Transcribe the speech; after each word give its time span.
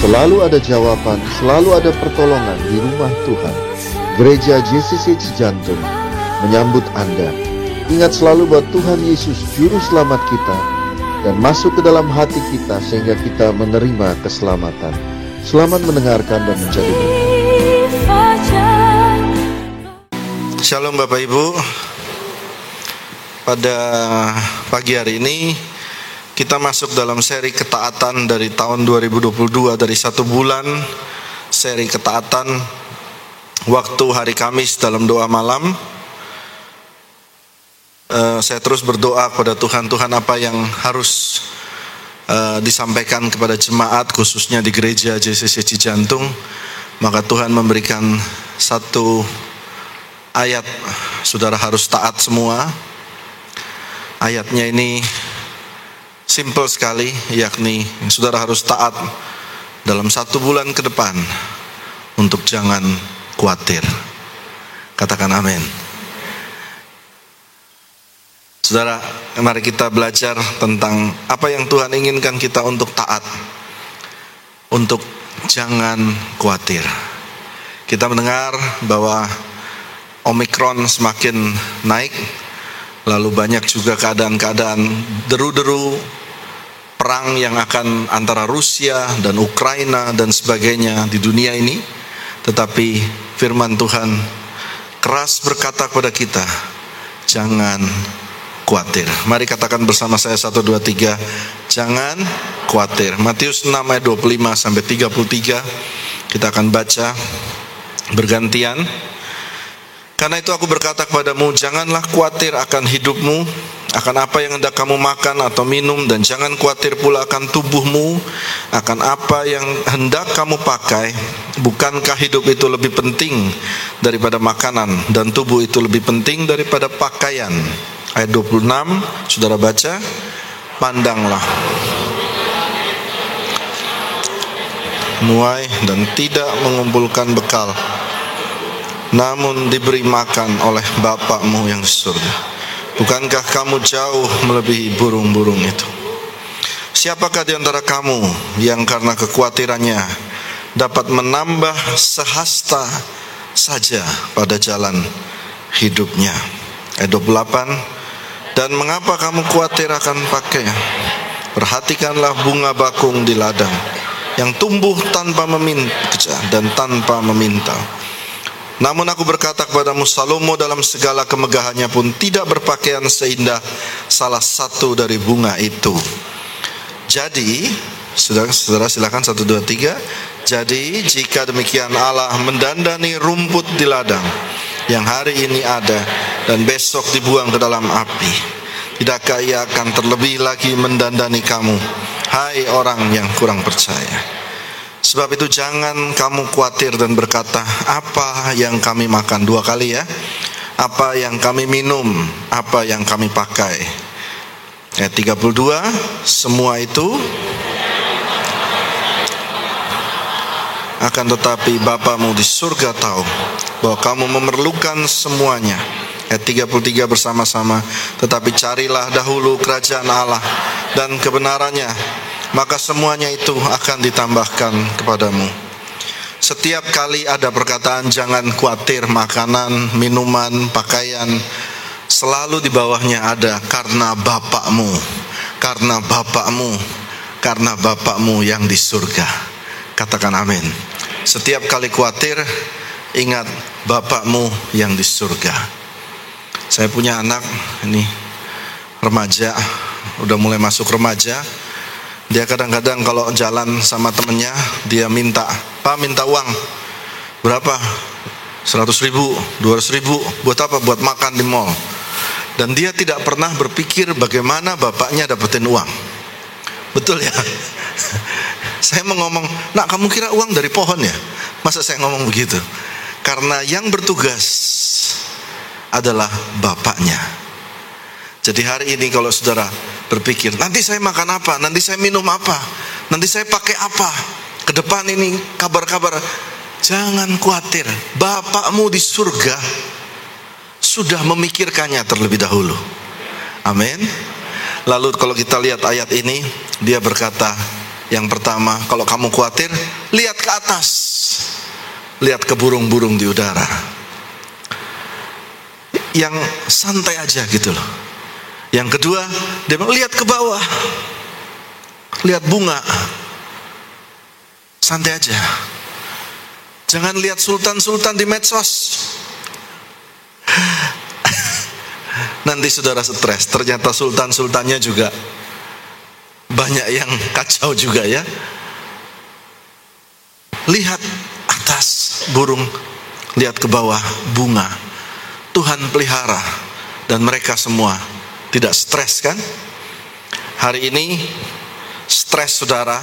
Selalu 0.00 0.36
ada 0.48 0.56
jawaban, 0.56 1.20
selalu 1.36 1.76
ada 1.76 1.92
pertolongan 2.00 2.56
di 2.72 2.80
rumah 2.80 3.12
Tuhan. 3.28 3.56
Gereja 4.16 4.64
JCC 4.64 5.12
Cijantung 5.20 5.76
menyambut 6.40 6.80
Anda. 6.96 7.28
Ingat 7.92 8.16
selalu 8.16 8.48
bahwa 8.48 8.64
Tuhan 8.72 8.96
Yesus 9.04 9.36
juru 9.60 9.76
selamat 9.92 10.24
kita 10.32 10.58
dan 11.28 11.36
masuk 11.36 11.76
ke 11.76 11.84
dalam 11.84 12.08
hati 12.08 12.40
kita 12.48 12.80
sehingga 12.80 13.12
kita 13.20 13.52
menerima 13.52 14.16
keselamatan. 14.24 14.96
Selamat 15.44 15.84
mendengarkan 15.84 16.48
dan 16.48 16.56
menjadi 16.56 16.96
Shalom 20.64 20.96
Bapak 20.96 21.20
Ibu. 21.28 21.44
Pada 23.44 23.76
pagi 24.72 24.96
hari 24.96 25.20
ini 25.20 25.69
kita 26.40 26.56
masuk 26.56 26.96
dalam 26.96 27.20
seri 27.20 27.52
ketaatan 27.52 28.24
dari 28.24 28.48
tahun 28.48 28.88
2022 28.88 29.76
dari 29.76 29.92
satu 29.92 30.24
bulan 30.24 30.64
seri 31.52 31.84
ketaatan 31.84 32.48
waktu 33.68 34.06
hari 34.08 34.32
Kamis 34.32 34.80
dalam 34.80 35.04
doa 35.04 35.28
malam. 35.28 35.68
Uh, 38.08 38.40
saya 38.40 38.56
terus 38.56 38.80
berdoa 38.80 39.28
kepada 39.28 39.52
Tuhan, 39.52 39.84
Tuhan 39.92 40.08
apa 40.16 40.40
yang 40.40 40.56
harus 40.80 41.44
uh, 42.24 42.56
disampaikan 42.64 43.28
kepada 43.28 43.60
jemaat 43.60 44.08
khususnya 44.08 44.64
di 44.64 44.72
gereja 44.72 45.20
JCC 45.20 45.60
Cijantung, 45.60 46.24
maka 47.04 47.20
Tuhan 47.20 47.52
memberikan 47.52 48.16
satu 48.56 49.20
ayat, 50.32 50.64
saudara 51.20 51.60
harus 51.60 51.84
taat 51.84 52.16
semua. 52.16 52.64
Ayatnya 54.24 54.72
ini 54.72 55.04
simple 56.30 56.70
sekali, 56.70 57.10
yakni 57.34 57.82
saudara 58.06 58.38
harus 58.46 58.62
taat 58.62 58.94
dalam 59.82 60.06
satu 60.06 60.38
bulan 60.38 60.70
ke 60.70 60.78
depan 60.78 61.10
untuk 62.22 62.46
jangan 62.46 62.86
khawatir. 63.34 63.82
Katakan 64.94 65.34
amin. 65.34 65.58
Saudara, 68.62 69.02
mari 69.42 69.58
kita 69.58 69.90
belajar 69.90 70.38
tentang 70.62 71.10
apa 71.26 71.50
yang 71.50 71.66
Tuhan 71.66 71.90
inginkan 71.90 72.38
kita 72.38 72.62
untuk 72.62 72.94
taat. 72.94 73.26
Untuk 74.70 75.02
jangan 75.50 75.98
khawatir. 76.38 76.86
Kita 77.90 78.06
mendengar 78.06 78.54
bahwa 78.86 79.26
Omikron 80.22 80.86
semakin 80.86 81.50
naik, 81.82 82.14
lalu 83.02 83.34
banyak 83.34 83.66
juga 83.66 83.98
keadaan-keadaan 83.98 84.78
deru-deru 85.26 86.19
perang 87.00 87.32
yang 87.40 87.56
akan 87.56 88.12
antara 88.12 88.44
Rusia 88.44 89.08
dan 89.24 89.40
Ukraina 89.40 90.12
dan 90.12 90.28
sebagainya 90.28 91.08
di 91.08 91.16
dunia 91.16 91.56
ini. 91.56 91.80
Tetapi 92.44 93.00
firman 93.40 93.80
Tuhan 93.80 94.12
keras 95.00 95.40
berkata 95.40 95.88
kepada 95.88 96.12
kita 96.12 96.44
jangan 97.24 97.80
khawatir. 98.68 99.08
Mari 99.24 99.48
katakan 99.48 99.88
bersama 99.88 100.20
saya 100.20 100.36
1 100.36 100.52
2 100.60 100.76
3 100.76 101.72
jangan 101.72 102.20
khawatir. 102.68 103.16
Matius 103.16 103.64
6 103.64 103.72
ayat 103.72 104.04
25 104.04 104.60
sampai 104.60 104.82
33 104.84 106.36
kita 106.36 106.46
akan 106.52 106.68
baca 106.68 107.16
bergantian. 108.12 108.76
Karena 110.20 110.36
itu 110.36 110.52
aku 110.52 110.68
berkata 110.68 111.08
kepadamu 111.08 111.56
janganlah 111.56 112.04
khawatir 112.12 112.52
akan 112.52 112.84
hidupmu 112.84 113.48
akan 113.90 114.22
apa 114.22 114.38
yang 114.38 114.54
hendak 114.54 114.70
kamu 114.78 114.94
makan 114.94 115.42
atau 115.42 115.66
minum 115.66 116.06
dan 116.06 116.22
jangan 116.22 116.54
khawatir 116.54 116.94
pula 116.94 117.26
akan 117.26 117.50
tubuhmu. 117.50 118.22
Akan 118.70 119.02
apa 119.02 119.42
yang 119.50 119.66
hendak 119.90 120.30
kamu 120.30 120.62
pakai 120.62 121.10
bukankah 121.58 122.14
hidup 122.14 122.46
itu 122.46 122.70
lebih 122.70 122.94
penting 122.94 123.50
daripada 123.98 124.38
makanan 124.38 125.10
dan 125.10 125.34
tubuh 125.34 125.58
itu 125.58 125.82
lebih 125.82 126.06
penting 126.06 126.46
daripada 126.46 126.86
pakaian? 126.86 127.50
Ayat 128.14 128.30
26 128.30 128.62
saudara 129.26 129.58
baca 129.58 129.98
pandanglah. 130.78 131.42
Nuai 135.26 135.66
dan 135.84 136.06
tidak 136.16 136.48
mengumpulkan 136.64 137.34
bekal 137.36 137.74
namun 139.10 139.66
diberi 139.68 140.06
makan 140.06 140.62
oleh 140.62 140.86
Bapakmu 141.02 141.66
yang 141.66 141.82
surga 141.82 142.49
Bukankah 143.00 143.40
kamu 143.56 143.80
jauh 143.80 144.28
melebihi 144.44 145.00
burung-burung 145.00 145.56
itu? 145.56 145.88
Siapakah 146.92 147.48
di 147.48 147.56
antara 147.56 147.80
kamu 147.80 148.20
yang 148.60 148.84
karena 148.84 149.16
kekhawatirannya 149.16 149.96
dapat 150.76 151.08
menambah 151.08 151.96
sehasta 151.96 152.84
saja 153.56 154.04
pada 154.36 154.60
jalan 154.60 155.00
hidupnya? 155.80 156.36
Ayat 157.00 157.08
28 157.08 158.52
Dan 158.52 158.76
mengapa 158.76 159.16
kamu 159.16 159.48
khawatir 159.48 159.88
akan 159.88 160.20
pakaian? 160.28 160.76
Perhatikanlah 161.56 162.44
bunga 162.44 162.76
bakung 162.76 163.24
di 163.24 163.32
ladang 163.32 163.72
yang 164.36 164.52
tumbuh 164.60 164.94
tanpa 165.08 165.48
meminta 165.48 166.36
dan 166.52 166.68
tanpa 166.76 167.24
meminta 167.24 167.99
namun 168.80 169.04
aku 169.12 169.28
berkata 169.28 169.68
kepadamu 169.68 170.08
Salomo 170.08 170.56
dalam 170.56 170.80
segala 170.80 171.28
kemegahannya 171.28 171.84
pun 171.92 172.16
tidak 172.16 172.48
berpakaian 172.48 173.04
seindah 173.04 173.60
salah 174.08 174.40
satu 174.40 174.96
dari 174.96 175.20
bunga 175.20 175.52
itu. 175.60 175.92
Jadi, 177.04 177.68
saudara, 178.16 178.48
saudara 178.48 178.88
silakan 178.88 179.20
satu 179.20 179.44
dua 179.44 179.60
tiga. 179.60 179.92
Jadi 180.48 181.04
jika 181.04 181.44
demikian 181.44 181.92
Allah 181.92 182.32
mendandani 182.40 183.20
rumput 183.20 183.68
di 183.76 183.84
ladang 183.84 184.24
yang 184.88 185.04
hari 185.04 185.36
ini 185.36 185.60
ada 185.60 186.00
dan 186.48 186.64
besok 186.64 187.04
dibuang 187.12 187.52
ke 187.52 187.60
dalam 187.60 187.84
api, 187.84 188.32
tidakkah 188.96 189.44
ia 189.44 189.68
akan 189.68 189.92
terlebih 189.92 190.40
lagi 190.40 190.72
mendandani 190.72 191.44
kamu, 191.44 191.76
hai 192.32 192.64
orang 192.72 193.12
yang 193.12 193.28
kurang 193.36 193.60
percaya? 193.60 194.39
Sebab 195.10 195.34
itu 195.34 195.50
jangan 195.50 196.14
kamu 196.14 196.54
khawatir 196.54 196.94
dan 196.94 197.18
berkata 197.18 197.58
apa 197.90 198.54
yang 198.54 198.78
kami 198.78 199.10
makan 199.10 199.42
dua 199.42 199.58
kali 199.58 199.98
ya. 199.98 200.06
Apa 200.78 201.18
yang 201.18 201.34
kami 201.42 201.66
minum, 201.66 202.06
apa 202.46 202.86
yang 202.86 203.02
kami 203.02 203.26
pakai. 203.26 203.74
Ayat 205.02 205.10
32, 205.10 205.42
semua 206.22 206.78
itu 206.78 207.10
akan 211.02 211.26
tetapi 211.34 211.82
Bapamu 211.82 212.30
di 212.30 212.46
surga 212.46 212.94
tahu 212.94 213.26
bahwa 213.82 213.98
kamu 213.98 214.24
memerlukan 214.30 215.10
semuanya. 215.10 215.82
Ayat 216.30 216.46
33 216.46 217.10
bersama-sama, 217.10 217.82
tetapi 218.22 218.54
carilah 218.54 219.10
dahulu 219.10 219.58
kerajaan 219.58 220.06
Allah 220.06 220.38
dan 220.94 221.18
kebenarannya 221.18 221.90
maka 222.54 222.76
semuanya 222.76 223.30
itu 223.30 223.54
akan 223.54 223.98
ditambahkan 224.02 224.74
kepadamu. 224.98 225.46
Setiap 226.40 226.82
kali 226.90 227.28
ada 227.28 227.52
perkataan 227.52 228.08
jangan 228.08 228.48
khawatir 228.56 229.04
makanan, 229.06 229.94
minuman, 230.00 230.72
pakaian, 230.72 231.28
selalu 232.10 232.64
di 232.64 232.72
bawahnya 232.72 233.22
ada 233.22 233.60
karena 233.70 234.16
Bapakmu, 234.16 234.88
karena 235.62 236.00
Bapakmu, 236.00 236.74
karena 237.44 237.76
Bapakmu 237.76 238.42
yang 238.42 238.64
di 238.64 238.74
surga. 238.74 239.28
Katakan 239.94 240.32
amin. 240.32 240.64
Setiap 241.22 241.68
kali 241.68 241.92
khawatir, 241.92 242.40
ingat 243.14 243.44
Bapakmu 243.84 244.48
yang 244.72 244.96
di 244.96 245.04
surga. 245.04 245.52
Saya 246.72 246.88
punya 246.88 247.20
anak, 247.20 247.44
ini 247.84 248.00
remaja, 249.04 249.52
udah 250.24 250.40
mulai 250.40 250.56
masuk 250.56 250.88
remaja, 250.88 251.38
dia 252.30 252.46
kadang-kadang 252.46 253.02
kalau 253.02 253.26
jalan 253.34 253.82
sama 253.82 254.14
temennya 254.14 254.54
Dia 254.86 255.10
minta 255.10 255.50
Pak 255.82 255.98
minta 255.98 256.22
uang 256.22 256.46
Berapa? 257.42 257.74
100 258.62 258.86
ribu 259.10 259.34
200 259.66 259.96
ribu 259.98 260.14
Buat 260.46 260.62
apa? 260.62 260.78
Buat 260.78 261.02
makan 261.02 261.34
di 261.34 261.42
mall 261.42 261.66
Dan 262.54 262.70
dia 262.78 262.94
tidak 262.94 263.26
pernah 263.26 263.50
berpikir 263.58 264.14
Bagaimana 264.14 264.78
bapaknya 264.78 265.26
dapetin 265.26 265.66
uang 265.66 265.90
Betul 266.94 267.18
ya? 267.18 267.34
saya 268.86 269.02
mau 269.02 269.18
ngomong 269.26 269.74
Nak 269.74 269.90
kamu 269.90 270.06
kira 270.06 270.30
uang 270.30 270.54
dari 270.54 270.70
pohon 270.70 271.02
ya? 271.02 271.16
Masa 271.66 271.82
saya 271.82 271.98
ngomong 271.98 272.30
begitu? 272.30 272.62
Karena 273.26 273.58
yang 273.66 273.90
bertugas 273.90 274.46
Adalah 275.90 276.30
bapaknya 276.62 277.18
Jadi 278.38 278.62
hari 278.62 278.86
ini 278.94 279.10
kalau 279.10 279.34
saudara 279.34 279.66
berpikir, 280.10 280.58
nanti 280.58 280.82
saya 280.82 280.98
makan 280.98 281.38
apa, 281.38 281.62
nanti 281.62 281.78
saya 281.78 281.96
minum 282.02 282.26
apa, 282.26 282.58
nanti 283.14 283.30
saya 283.30 283.46
pakai 283.46 283.78
apa, 283.78 284.10
ke 284.66 284.74
depan 284.74 285.06
ini 285.06 285.38
kabar-kabar. 285.54 286.18
Jangan 286.80 287.28
khawatir, 287.36 287.84
Bapakmu 288.16 288.88
di 288.88 288.98
surga 288.98 289.56
sudah 290.80 291.22
memikirkannya 291.22 292.02
terlebih 292.02 292.40
dahulu. 292.40 292.74
Amin. 293.68 294.00
Lalu 294.88 295.12
kalau 295.14 295.36
kita 295.36 295.60
lihat 295.60 295.84
ayat 295.84 296.08
ini, 296.16 296.40
dia 296.80 296.98
berkata, 296.98 297.52
Yang 298.10 298.26
pertama, 298.26 298.74
kalau 298.90 299.06
kamu 299.06 299.30
khawatir, 299.30 299.70
lihat 300.10 300.34
ke 300.34 300.50
atas. 300.50 300.88
Lihat 302.18 302.42
ke 302.42 302.58
burung-burung 302.58 303.14
di 303.14 303.22
udara. 303.30 303.62
Yang 306.10 306.42
santai 306.66 307.22
aja 307.22 307.46
gitu 307.46 307.70
loh. 307.70 308.09
Yang 308.70 308.98
kedua, 308.98 309.26
dia 309.66 309.74
bilang, 309.74 309.90
lihat 309.90 310.14
ke 310.14 310.22
bawah. 310.22 310.62
Lihat 312.22 312.46
bunga. 312.46 312.78
Santai 314.78 315.18
aja. 315.18 315.34
Jangan 316.90 317.18
lihat 317.18 317.38
sultan-sultan 317.38 318.14
di 318.14 318.26
medsos. 318.26 318.70
Nanti 322.48 322.68
saudara 322.70 323.02
stres, 323.02 323.50
ternyata 323.50 323.94
sultan-sultannya 323.94 324.78
juga 324.82 325.10
banyak 326.50 326.86
yang 326.90 327.10
kacau 327.34 327.74
juga 327.74 328.02
ya. 328.02 328.22
Lihat 330.66 331.00
atas 331.46 331.86
burung, 332.34 332.62
lihat 333.38 333.58
ke 333.58 333.70
bawah 333.70 334.00
bunga. 334.34 334.66
Tuhan 335.54 335.90
pelihara 335.90 336.38
dan 337.10 337.26
mereka 337.26 337.58
semua 337.58 337.98
tidak 338.50 338.74
stres 338.74 339.24
kan? 339.24 339.38
Hari 340.60 340.92
ini 340.92 341.16
stres 342.04 342.60
saudara 342.60 343.00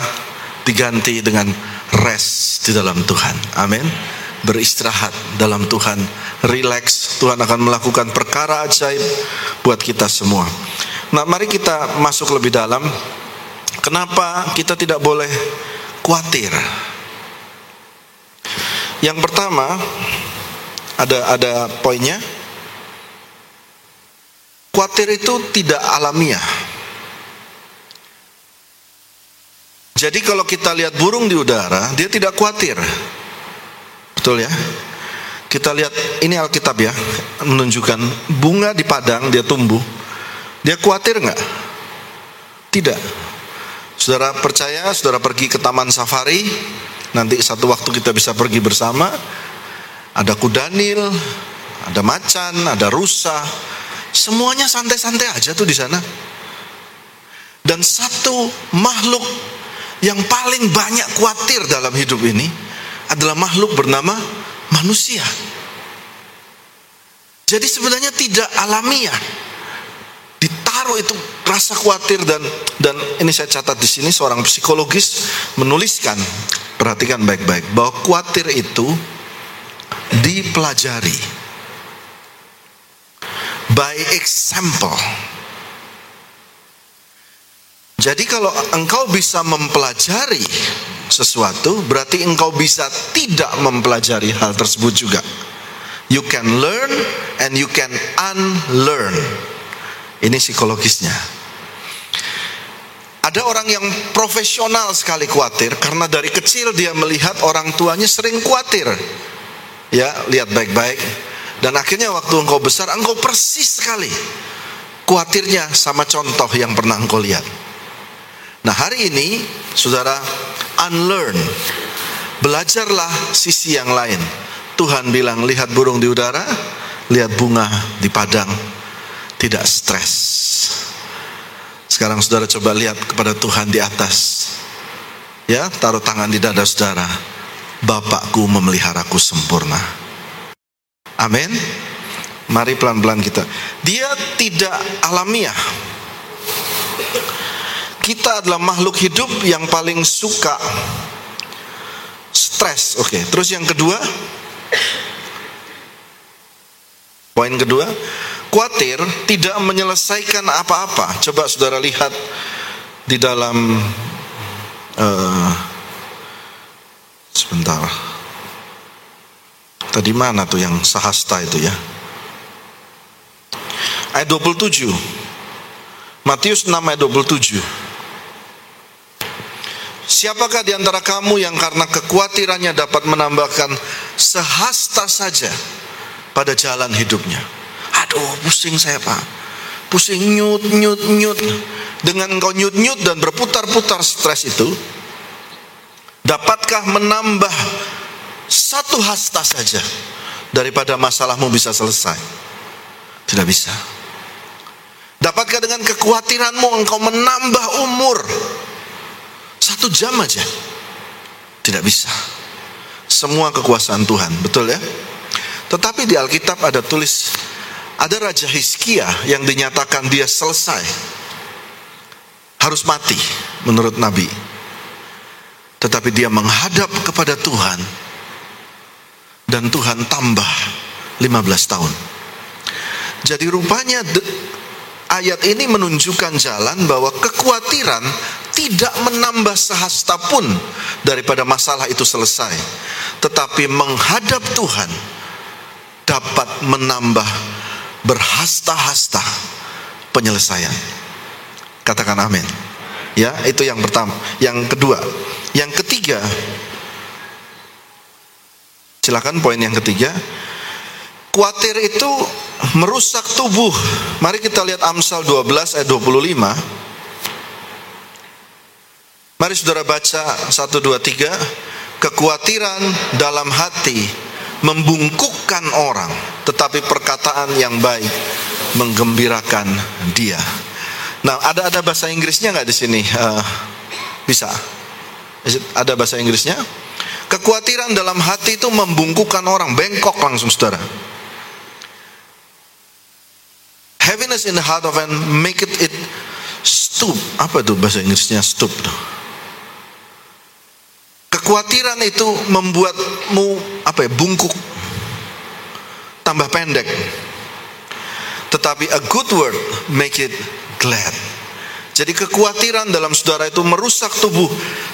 diganti 0.67 1.23
dengan 1.23 1.49
rest 2.03 2.67
di 2.69 2.71
dalam 2.75 3.01
Tuhan. 3.03 3.59
Amin. 3.59 3.83
Beristirahat 4.45 5.11
dalam 5.41 5.65
Tuhan, 5.65 5.97
relax. 6.45 7.17
Tuhan 7.17 7.41
akan 7.41 7.59
melakukan 7.65 8.13
perkara 8.13 8.69
ajaib 8.69 9.01
buat 9.65 9.81
kita 9.81 10.05
semua. 10.05 10.45
Nah, 11.09 11.25
mari 11.25 11.49
kita 11.49 11.97
masuk 11.97 12.37
lebih 12.37 12.53
dalam 12.53 12.85
Kenapa 13.87 14.43
kita 14.51 14.75
tidak 14.75 14.99
boleh 14.99 15.31
khawatir? 16.03 16.51
Yang 18.99 19.23
pertama 19.23 19.79
ada 20.99 21.19
ada 21.31 21.51
poinnya. 21.79 22.19
Khawatir 24.77 25.09
itu 25.09 25.33
tidak 25.57 25.81
alamiah. 25.81 26.45
Jadi 29.97 30.21
kalau 30.21 30.45
kita 30.45 30.69
lihat 30.77 30.93
burung 31.01 31.25
di 31.25 31.33
udara, 31.33 31.89
dia 31.97 32.05
tidak 32.05 32.37
khawatir. 32.37 32.77
Betul 34.13 34.45
ya? 34.45 34.51
Kita 35.49 35.73
lihat 35.73 36.21
ini 36.21 36.37
Alkitab 36.37 36.77
ya, 36.77 36.93
menunjukkan 37.41 38.29
bunga 38.37 38.77
di 38.77 38.85
padang 38.85 39.33
dia 39.33 39.41
tumbuh. 39.41 39.81
Dia 40.61 40.77
khawatir 40.77 41.25
nggak? 41.25 41.41
Tidak. 42.69 42.99
Saudara 43.97 44.37
percaya, 44.37 44.93
saudara 44.93 45.17
pergi 45.17 45.49
ke 45.49 45.57
taman 45.57 45.89
safari, 45.89 46.45
nanti 47.17 47.41
satu 47.41 47.65
waktu 47.65 47.97
kita 47.97 48.13
bisa 48.13 48.37
pergi 48.37 48.61
bersama. 48.61 49.09
Ada 50.13 50.37
kudanil, 50.37 51.01
ada 51.89 52.01
macan, 52.05 52.61
ada 52.69 52.93
rusa, 52.93 53.41
semuanya 54.11 54.67
santai-santai 54.69 55.27
aja 55.33 55.51
tuh 55.53 55.67
di 55.67 55.75
sana. 55.75 55.99
Dan 57.67 57.83
satu 57.83 58.47
makhluk 58.79 59.23
yang 59.99 60.17
paling 60.29 60.71
banyak 60.71 61.07
khawatir 61.19 61.67
dalam 61.67 61.91
hidup 61.91 62.21
ini 62.23 62.47
adalah 63.11 63.35
makhluk 63.35 63.75
bernama 63.75 64.15
manusia. 64.71 65.23
Jadi 67.47 67.67
sebenarnya 67.67 68.11
tidak 68.11 68.47
alamiah 68.59 69.15
ditaruh 70.37 71.01
itu 71.01 71.15
rasa 71.49 71.73
khawatir 71.73 72.21
dan 72.21 72.43
dan 72.77 72.93
ini 73.23 73.33
saya 73.33 73.49
catat 73.49 73.79
di 73.81 73.89
sini 73.89 74.13
seorang 74.13 74.45
psikologis 74.45 75.25
menuliskan 75.57 76.19
perhatikan 76.77 77.25
baik-baik 77.25 77.65
bahwa 77.73 77.89
khawatir 78.05 78.45
itu 78.53 78.85
dipelajari 80.21 81.36
by 83.73 83.95
example. 84.15 84.95
Jadi 87.97 88.23
kalau 88.29 88.53
engkau 88.77 89.09
bisa 89.09 89.41
mempelajari 89.41 90.45
sesuatu 91.09 91.81
berarti 91.89 92.21
engkau 92.23 92.53
bisa 92.53 92.85
tidak 93.11 93.49
mempelajari 93.59 94.31
hal 94.37 94.53
tersebut 94.53 94.93
juga. 94.93 95.19
You 96.07 96.23
can 96.23 96.63
learn 96.63 96.93
and 97.43 97.57
you 97.57 97.67
can 97.67 97.91
unlearn. 98.15 99.17
Ini 100.23 100.37
psikologisnya. 100.39 101.11
Ada 103.27 103.43
orang 103.43 103.67
yang 103.67 103.83
profesional 104.15 104.95
sekali 104.95 105.27
khawatir 105.27 105.75
karena 105.75 106.07
dari 106.07 106.31
kecil 106.31 106.71
dia 106.71 106.95
melihat 106.95 107.35
orang 107.43 107.75
tuanya 107.75 108.07
sering 108.07 108.39
khawatir. 108.39 108.87
Ya, 109.91 110.15
lihat 110.31 110.47
baik-baik. 110.55 110.99
Dan 111.61 111.73
akhirnya 111.73 112.13
waktu 112.13 112.37
engkau 112.37 112.61
besar, 112.61 112.93
engkau 112.93 113.17
persis 113.17 113.81
sekali 113.81 114.09
khawatirnya 115.07 115.71
sama 115.71 116.03
contoh 116.03 116.51
yang 116.53 116.75
pernah 116.75 116.99
engkau 116.99 117.17
lihat. 117.17 117.41
Nah 118.67 118.75
hari 118.75 119.07
ini, 119.07 119.39
saudara, 119.71 120.19
unlearn. 120.91 121.39
Belajarlah 122.43 123.33
sisi 123.33 123.79
yang 123.79 123.89
lain. 123.89 124.19
Tuhan 124.77 125.09
bilang, 125.09 125.41
lihat 125.47 125.73
burung 125.73 125.97
di 125.97 126.05
udara, 126.05 126.43
lihat 127.09 127.33
bunga 127.33 127.65
di 127.97 128.11
padang 128.13 128.51
tidak 129.41 129.65
stres. 129.65 130.13
Sekarang 131.89 132.21
saudara 132.21 132.45
coba 132.45 132.77
lihat 132.77 132.99
kepada 132.99 133.33
Tuhan 133.33 133.73
di 133.73 133.81
atas. 133.81 134.45
Ya, 135.49 135.71
taruh 135.71 136.03
tangan 136.03 136.29
di 136.29 136.37
dada 136.37 136.61
saudara. 136.67 137.07
Bapakku 137.81 138.45
memeliharaku 138.45 139.17
sempurna. 139.17 140.06
Amin. 141.17 141.49
Mari 142.47 142.79
pelan-pelan 142.79 143.19
kita. 143.19 143.43
Dia 143.83 144.07
tidak 144.39 144.77
alamiah. 145.03 145.57
Kita 147.99 148.39
adalah 148.39 148.55
makhluk 148.55 148.95
hidup 149.03 149.27
yang 149.43 149.67
paling 149.67 149.99
suka 150.07 150.55
stres. 152.31 152.95
Oke, 153.03 153.19
terus 153.27 153.51
yang 153.51 153.67
kedua, 153.67 153.99
poin 157.35 157.51
kedua, 157.59 157.83
khawatir 158.47 158.97
tidak 159.27 159.59
menyelesaikan 159.59 160.47
apa-apa. 160.47 161.19
Coba 161.19 161.51
saudara 161.51 161.83
lihat 161.83 162.09
di 163.03 163.19
dalam 163.19 163.75
uh, 164.95 165.51
sebentar. 167.35 168.06
Tadi 169.97 170.13
mana 170.13 170.45
tuh 170.45 170.61
yang 170.61 170.85
sahasta 170.85 171.41
itu 171.41 171.57
ya? 171.57 171.73
Ayat 174.13 174.29
27. 174.29 174.93
Matius 176.21 176.69
6 176.69 176.77
ayat 176.77 177.01
27. 177.01 177.57
Siapakah 180.05 180.61
di 180.61 180.77
antara 180.77 181.01
kamu 181.01 181.41
yang 181.41 181.57
karena 181.57 181.89
kekhawatirannya 181.89 182.77
dapat 182.77 183.09
menambahkan 183.09 183.73
sehasta 184.13 185.09
saja 185.09 185.49
pada 186.37 186.53
jalan 186.53 186.93
hidupnya? 186.93 187.41
Aduh 188.05 188.37
pusing 188.45 188.77
saya 188.77 189.01
pak 189.01 189.17
Pusing 189.89 190.37
nyut 190.37 190.61
nyut 190.61 191.01
nyut 191.09 191.39
Dengan 192.05 192.37
engkau 192.37 192.53
nyut 192.53 192.77
nyut 192.77 193.01
dan 193.01 193.17
berputar-putar 193.17 194.05
stres 194.05 194.45
itu 194.45 194.69
Dapatkah 196.21 196.85
menambah 196.85 197.55
satu 198.47 198.99
hasta 199.03 199.43
saja 199.43 199.83
Daripada 200.51 200.95
masalahmu 200.95 201.51
bisa 201.51 201.75
selesai 201.75 202.17
Tidak 203.27 203.45
bisa 203.47 203.71
Dapatkah 205.19 205.59
dengan 205.59 205.83
kekhawatiranmu 205.83 206.67
engkau 206.83 206.99
menambah 207.03 207.65
umur 207.83 208.17
Satu 209.59 209.91
jam 209.91 210.15
aja 210.23 210.43
Tidak 211.61 211.83
bisa 211.83 212.09
Semua 213.11 213.51
kekuasaan 213.51 214.07
Tuhan 214.07 214.31
Betul 214.39 214.71
ya 214.71 214.79
Tetapi 215.67 216.07
di 216.07 216.15
Alkitab 216.15 216.63
ada 216.63 216.79
tulis 216.79 217.35
ada 217.97 218.29
Raja 218.29 218.45
Hizkia 218.45 219.09
yang 219.25 219.41
dinyatakan 219.41 220.05
dia 220.05 220.29
selesai. 220.29 220.85
Harus 222.61 222.85
mati 222.85 223.17
menurut 223.65 223.97
Nabi. 223.97 224.29
Tetapi 225.81 226.13
dia 226.13 226.29
menghadap 226.29 226.89
kepada 227.01 227.33
Tuhan. 227.33 228.06
Dan 229.47 229.71
Tuhan 229.71 230.03
tambah 230.11 230.51
15 231.23 231.71
tahun. 231.71 231.91
Jadi 233.23 233.47
rupanya 233.47 234.03
ayat 235.07 235.39
ini 235.47 235.65
menunjukkan 235.71 236.35
jalan 236.35 236.77
bahwa 236.85 237.09
kekhawatiran 237.15 238.03
tidak 238.51 238.93
menambah 239.07 239.55
sehasta 239.55 240.19
pun 240.29 240.43
daripada 241.07 241.47
masalah 241.47 241.87
itu 241.87 242.03
selesai. 242.03 242.53
Tetapi 243.23 243.71
menghadap 243.71 244.43
Tuhan 244.53 244.91
dapat 246.07 246.67
menambah 246.67 247.29
berhasta-hasta 248.07 249.23
penyelesaian. 250.15 250.71
Katakan 251.83 252.19
amin. 252.19 252.43
Ya, 253.17 253.33
itu 253.49 253.65
yang 253.65 253.81
pertama. 253.81 254.13
Yang 254.37 254.77
kedua, 254.77 255.01
yang 255.57 255.73
ketiga, 255.73 256.21
silakan 259.07 259.39
poin 259.39 259.55
yang 259.55 259.71
ketiga. 259.79 260.11
Kuatir 261.31 261.79
itu 261.79 262.11
merusak 262.75 263.23
tubuh. 263.39 263.71
Mari 264.19 264.43
kita 264.43 264.67
lihat 264.67 264.83
Amsal 264.83 265.23
12 265.23 265.79
ayat 265.79 265.87
25. 265.87 265.95
Mari 269.37 269.53
saudara 269.55 269.87
baca 269.87 270.23
1 270.51 270.51
2 270.51 270.99
3. 270.99 272.03
Kekhawatiran 272.03 272.81
dalam 273.17 273.49
hati 273.49 274.05
membungkukkan 274.61 275.65
orang, 275.89 276.13
tetapi 276.45 276.85
perkataan 276.85 277.57
yang 277.57 277.81
baik 277.81 278.05
menggembirakan 278.77 279.65
dia. 280.13 280.37
Nah, 281.25 281.41
ada 281.41 281.73
ada 281.73 281.81
bahasa 281.81 282.05
Inggrisnya 282.13 282.53
nggak 282.53 282.69
di 282.69 282.75
sini? 282.75 283.01
Uh, 283.01 283.41
bisa? 284.29 284.49
Ada 285.73 285.97
bahasa 285.97 286.21
Inggrisnya? 286.21 286.57
Kekhawatiran 287.27 287.91
dalam 287.91 288.17
hati 288.23 288.55
itu 288.55 288.71
membungkukkan 288.71 289.43
orang, 289.43 289.75
bengkok 289.75 290.15
langsung 290.23 290.47
saudara. 290.47 290.79
Heaviness 293.99 294.47
in 294.47 294.55
the 294.55 294.63
heart 294.63 294.87
of 294.87 294.95
man 294.95 295.11
make 295.43 295.59
it, 295.59 295.71
it 295.83 295.91
stoop. 296.63 297.19
Apa 297.35 297.59
itu 297.59 297.75
bahasa 297.75 297.99
Inggrisnya 297.99 298.39
stoop? 298.39 298.71
Kekhawatiran 301.27 301.99
itu 302.07 302.23
membuatmu 302.47 303.47
apa 303.83 304.07
ya 304.07 304.11
bungkuk, 304.15 304.55
tambah 306.23 306.47
pendek. 306.47 306.87
Tetapi 308.47 308.87
a 308.87 309.03
good 309.11 309.27
word 309.35 309.57
make 309.91 310.15
it 310.23 310.31
glad. 310.79 311.11
Jadi 311.97 312.13
kekhawatiran 312.13 312.93
dalam 312.93 313.09
saudara 313.17 313.49
itu 313.49 313.65
merusak 313.65 314.13
tubuh. 314.21 314.45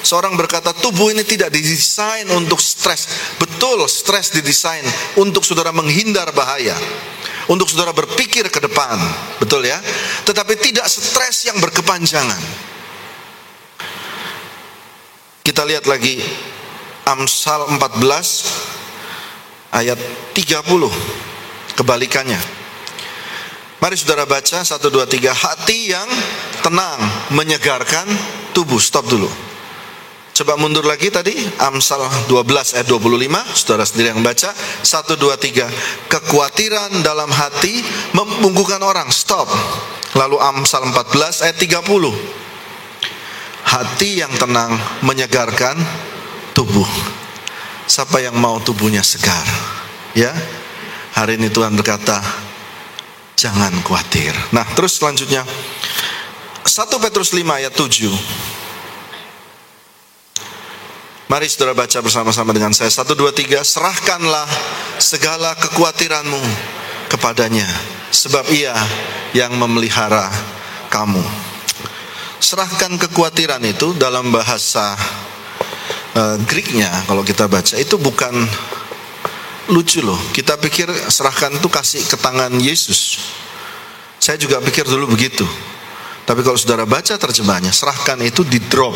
Seorang 0.08 0.40
berkata 0.40 0.72
tubuh 0.72 1.12
ini 1.12 1.28
tidak 1.28 1.52
didesain 1.52 2.24
untuk 2.32 2.64
stres. 2.64 3.36
Betul, 3.36 3.84
stres 3.92 4.32
didesain 4.32 4.88
untuk 5.20 5.44
saudara 5.44 5.76
menghindar 5.76 6.32
bahaya. 6.32 6.80
Untuk 7.52 7.68
saudara 7.68 7.92
berpikir 7.92 8.48
ke 8.48 8.64
depan. 8.64 8.96
Betul 9.36 9.68
ya? 9.68 9.84
Tetapi 10.24 10.56
tidak 10.64 10.88
stres 10.88 11.44
yang 11.44 11.60
berkepanjangan. 11.60 12.40
Kita 15.44 15.68
lihat 15.68 15.84
lagi 15.84 16.24
Amsal 17.04 17.68
14 17.68 19.76
ayat 19.76 20.00
30 20.32 21.76
kebalikannya. 21.76 22.63
Mari 23.84 24.00
saudara 24.00 24.24
baca 24.24 24.64
1 24.64 24.80
2 24.80 25.04
3 25.04 25.28
hati 25.36 25.92
yang 25.92 26.08
tenang 26.64 27.04
menyegarkan 27.36 28.08
tubuh. 28.56 28.80
Stop 28.80 29.12
dulu. 29.12 29.28
Coba 30.34 30.58
mundur 30.58 30.88
lagi 30.88 31.14
tadi 31.14 31.36
Amsal 31.62 32.02
12 32.26 32.74
ayat 32.74 32.90
25 32.90 33.54
Saudara 33.54 33.86
sendiri 33.86 34.18
yang 34.18 34.26
baca 34.26 34.50
1 34.50 34.82
2 34.82 35.30
3 35.30 36.10
Kekhawatiran 36.10 37.06
dalam 37.06 37.30
hati 37.30 37.86
membungkukan 38.18 38.82
orang 38.82 39.14
Stop 39.14 39.46
Lalu 40.18 40.42
Amsal 40.42 40.90
14 40.90 41.46
ayat 41.46 41.86
30 41.86 41.86
Hati 43.64 44.22
yang 44.22 44.34
tenang 44.38 44.76
menyegarkan 45.02 45.78
tubuh. 46.54 46.86
Siapa 47.90 48.22
yang 48.22 48.38
mau 48.38 48.62
tubuhnya 48.62 49.02
segar? 49.02 49.44
Ya. 50.14 50.30
Hari 51.14 51.38
ini 51.38 51.50
Tuhan 51.50 51.74
berkata, 51.74 52.22
jangan 53.44 53.76
khawatir. 53.84 54.32
Nah, 54.56 54.64
terus 54.72 54.96
selanjutnya 55.04 55.44
1 56.64 57.04
Petrus 57.04 57.36
5 57.36 57.44
ayat 57.60 57.76
7. 57.76 58.08
Mari 61.28 61.48
saudara 61.52 61.76
baca 61.76 62.00
bersama-sama 62.00 62.56
dengan 62.56 62.72
saya. 62.72 62.88
1, 62.88 63.04
2, 63.12 63.36
3. 63.36 63.60
Serahkanlah 63.68 64.48
segala 65.04 65.60
kekhawatiranmu 65.60 66.40
kepadanya. 67.12 67.68
Sebab 68.14 68.48
ia 68.54 68.78
yang 69.36 69.52
memelihara 69.58 70.30
kamu 70.88 71.26
serahkan 72.44 73.00
kekhawatiran 73.00 73.64
itu 73.64 73.96
dalam 73.96 74.28
bahasa 74.30 75.00
uh, 76.14 76.36
Greeknya 76.44 76.92
kalau 77.08 77.24
kita 77.24 77.48
baca 77.48 77.80
itu 77.80 77.96
bukan 77.96 78.36
lucu 79.72 80.04
loh. 80.04 80.20
Kita 80.36 80.60
pikir 80.60 80.90
serahkan 80.90 81.56
itu 81.56 81.70
kasih 81.72 82.04
ke 82.04 82.18
tangan 82.20 82.52
Yesus. 82.60 83.20
Saya 84.20 84.36
juga 84.40 84.60
pikir 84.60 84.88
dulu 84.88 85.16
begitu. 85.16 85.44
Tapi 86.24 86.40
kalau 86.40 86.56
saudara 86.56 86.88
baca 86.88 87.20
terjemahnya, 87.20 87.76
serahkan 87.76 88.20
itu 88.24 88.48
di 88.48 88.60
drop. 88.60 88.96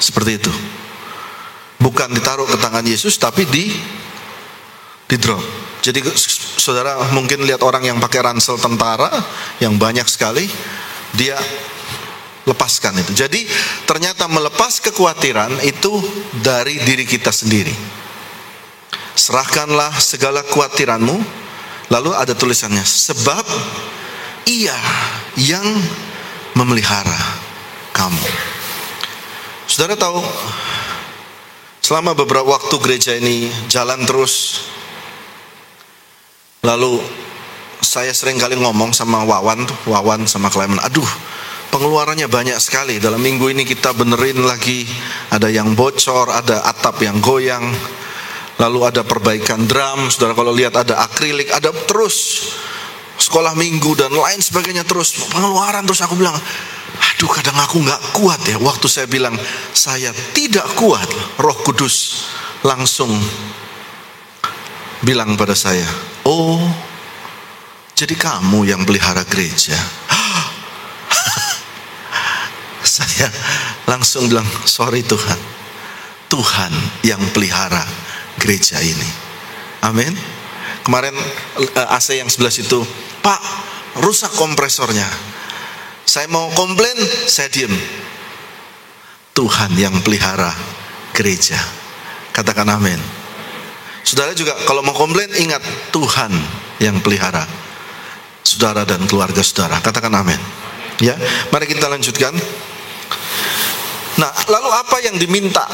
Seperti 0.00 0.40
itu. 0.40 0.52
Bukan 1.80 2.12
ditaruh 2.12 2.48
ke 2.48 2.56
tangan 2.60 2.84
Yesus 2.84 3.16
tapi 3.16 3.44
di 3.48 3.72
di 5.08 5.16
drop. 5.16 5.40
Jadi 5.80 6.04
saudara 6.60 6.96
mungkin 7.16 7.44
lihat 7.44 7.64
orang 7.64 7.88
yang 7.88 7.96
pakai 8.00 8.20
ransel 8.20 8.60
tentara 8.60 9.08
yang 9.64 9.80
banyak 9.80 10.04
sekali, 10.04 10.44
dia 11.16 11.36
lepaskan 12.48 12.96
itu. 13.00 13.12
Jadi 13.12 13.44
ternyata 13.84 14.28
melepas 14.30 14.80
kekhawatiran 14.80 15.60
itu 15.64 15.92
dari 16.40 16.80
diri 16.80 17.04
kita 17.04 17.32
sendiri. 17.32 17.72
Serahkanlah 19.16 19.96
segala 20.00 20.40
kekhawatiranmu. 20.46 21.42
Lalu 21.90 22.14
ada 22.14 22.38
tulisannya, 22.38 22.86
sebab 22.86 23.42
ia 24.46 24.78
yang 25.34 25.66
memelihara 26.54 27.18
kamu. 27.90 28.22
Saudara 29.66 29.98
tahu, 29.98 30.22
selama 31.82 32.14
beberapa 32.14 32.46
waktu 32.46 32.74
gereja 32.78 33.18
ini 33.18 33.50
jalan 33.66 34.06
terus 34.06 34.62
Lalu 36.60 37.00
saya 37.80 38.12
sering 38.12 38.36
kali 38.36 38.52
ngomong 38.60 38.92
sama 38.92 39.24
Wawan 39.24 39.64
Wawan 39.88 40.28
sama 40.28 40.52
Clement, 40.52 40.80
aduh 40.84 41.08
pengeluarannya 41.70 42.26
banyak 42.26 42.58
sekali. 42.58 42.98
Dalam 42.98 43.22
minggu 43.22 43.48
ini 43.50 43.62
kita 43.62 43.94
benerin 43.94 44.42
lagi, 44.42 44.84
ada 45.30 45.46
yang 45.46 45.72
bocor, 45.78 46.28
ada 46.28 46.66
atap 46.66 47.00
yang 47.00 47.22
goyang, 47.22 47.70
lalu 48.58 48.78
ada 48.84 49.06
perbaikan 49.06 49.64
drum, 49.64 50.10
saudara 50.10 50.36
kalau 50.36 50.52
lihat 50.52 50.76
ada 50.76 51.00
akrilik, 51.06 51.48
ada 51.54 51.70
terus 51.86 52.50
sekolah 53.16 53.54
minggu 53.54 53.94
dan 53.96 54.10
lain 54.10 54.42
sebagainya 54.42 54.82
terus 54.84 55.30
pengeluaran. 55.30 55.86
Terus 55.86 56.02
aku 56.02 56.18
bilang 56.18 56.36
aduh 57.00 57.30
kadang 57.30 57.56
aku 57.56 57.80
nggak 57.80 58.02
kuat 58.18 58.40
ya. 58.44 58.58
Waktu 58.58 58.86
saya 58.90 59.06
bilang 59.06 59.38
saya 59.72 60.10
tidak 60.34 60.66
kuat. 60.76 61.06
Roh 61.40 61.56
kudus 61.64 62.26
langsung 62.60 63.08
bilang 65.00 65.32
pada 65.32 65.56
saya 65.56 65.88
Oh, 66.28 66.60
jadi 67.96 68.12
kamu 68.12 68.68
yang 68.68 68.84
pelihara 68.84 69.24
gereja. 69.24 69.76
Saya 73.20 73.36
langsung 73.84 74.32
bilang, 74.32 74.48
sorry 74.64 75.04
Tuhan. 75.04 75.36
Tuhan 76.32 76.72
yang 77.04 77.20
pelihara 77.36 77.84
gereja 78.40 78.80
ini. 78.80 79.04
Amin. 79.84 80.16
Kemarin 80.80 81.12
eh, 81.60 81.88
AC 81.92 82.16
yang 82.16 82.32
sebelah 82.32 82.48
situ, 82.48 82.80
Pak, 83.20 83.40
rusak 84.00 84.32
kompresornya. 84.40 85.04
Saya 86.08 86.32
mau 86.32 86.48
komplain, 86.56 86.96
saya 87.28 87.52
diem. 87.52 87.76
Tuhan 89.36 89.76
yang 89.76 90.00
pelihara 90.00 90.56
gereja. 91.12 91.60
Katakan 92.32 92.72
amin. 92.72 92.96
Saudara 94.00 94.32
juga 94.32 94.56
kalau 94.64 94.80
mau 94.80 94.96
komplain 94.96 95.28
ingat 95.36 95.60
Tuhan 95.92 96.32
yang 96.80 97.04
pelihara 97.04 97.44
saudara 98.40 98.88
dan 98.88 99.04
keluarga 99.04 99.44
saudara. 99.44 99.76
Katakan 99.84 100.10
amin. 100.16 100.40
Ya, 101.04 101.20
mari 101.52 101.68
kita 101.68 101.84
lanjutkan. 101.84 102.32
Nah, 104.18 104.30
lalu 104.50 104.70
apa 104.74 104.96
yang 105.04 105.14
diminta? 105.20 105.68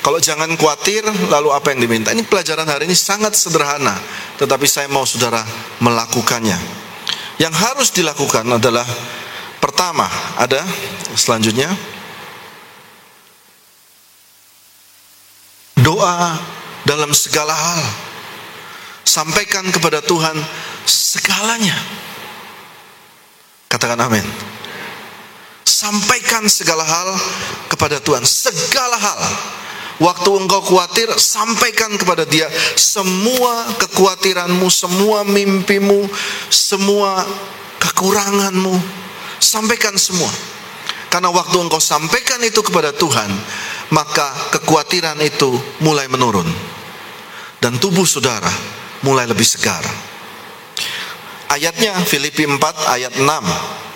Kalau 0.00 0.16
jangan 0.16 0.48
khawatir, 0.56 1.04
lalu 1.28 1.52
apa 1.52 1.76
yang 1.76 1.84
diminta? 1.84 2.08
Ini 2.14 2.24
pelajaran 2.24 2.64
hari 2.64 2.88
ini 2.88 2.96
sangat 2.96 3.36
sederhana, 3.36 3.92
tetapi 4.40 4.64
saya 4.64 4.88
mau 4.88 5.04
saudara 5.04 5.44
melakukannya. 5.82 6.56
Yang 7.36 7.54
harus 7.56 7.88
dilakukan 7.92 8.48
adalah 8.48 8.84
pertama, 9.60 10.08
ada 10.40 10.64
selanjutnya 11.12 11.68
doa 15.80 16.36
dalam 16.88 17.12
segala 17.12 17.52
hal. 17.52 17.82
Sampaikan 19.04 19.66
kepada 19.68 20.00
Tuhan 20.00 20.36
segalanya. 20.86 21.74
Katakan 23.68 24.00
amin. 24.00 24.24
Sampaikan 25.80 26.44
segala 26.44 26.84
hal 26.84 27.08
kepada 27.72 27.96
Tuhan, 28.04 28.20
segala 28.20 29.00
hal. 29.00 29.20
Waktu 29.96 30.28
engkau 30.28 30.60
khawatir, 30.60 31.08
sampaikan 31.16 31.96
kepada 31.96 32.28
Dia 32.28 32.52
semua 32.76 33.64
kekhawatiranmu, 33.80 34.68
semua 34.68 35.24
mimpimu, 35.24 36.04
semua 36.52 37.24
kekuranganmu, 37.80 38.76
sampaikan 39.40 39.96
semua. 39.96 40.28
Karena 41.08 41.32
waktu 41.32 41.56
engkau 41.56 41.80
sampaikan 41.80 42.44
itu 42.44 42.60
kepada 42.60 42.92
Tuhan, 42.92 43.32
maka 43.88 44.52
kekhawatiran 44.60 45.16
itu 45.24 45.48
mulai 45.80 46.12
menurun. 46.12 46.48
Dan 47.56 47.80
tubuh 47.80 48.04
saudara 48.04 48.52
mulai 49.00 49.24
lebih 49.24 49.48
segar. 49.48 49.80
Ayatnya 51.48 51.96
Filipi 52.04 52.44
4 52.44 52.60
ayat 52.84 53.16
6. 53.16 53.89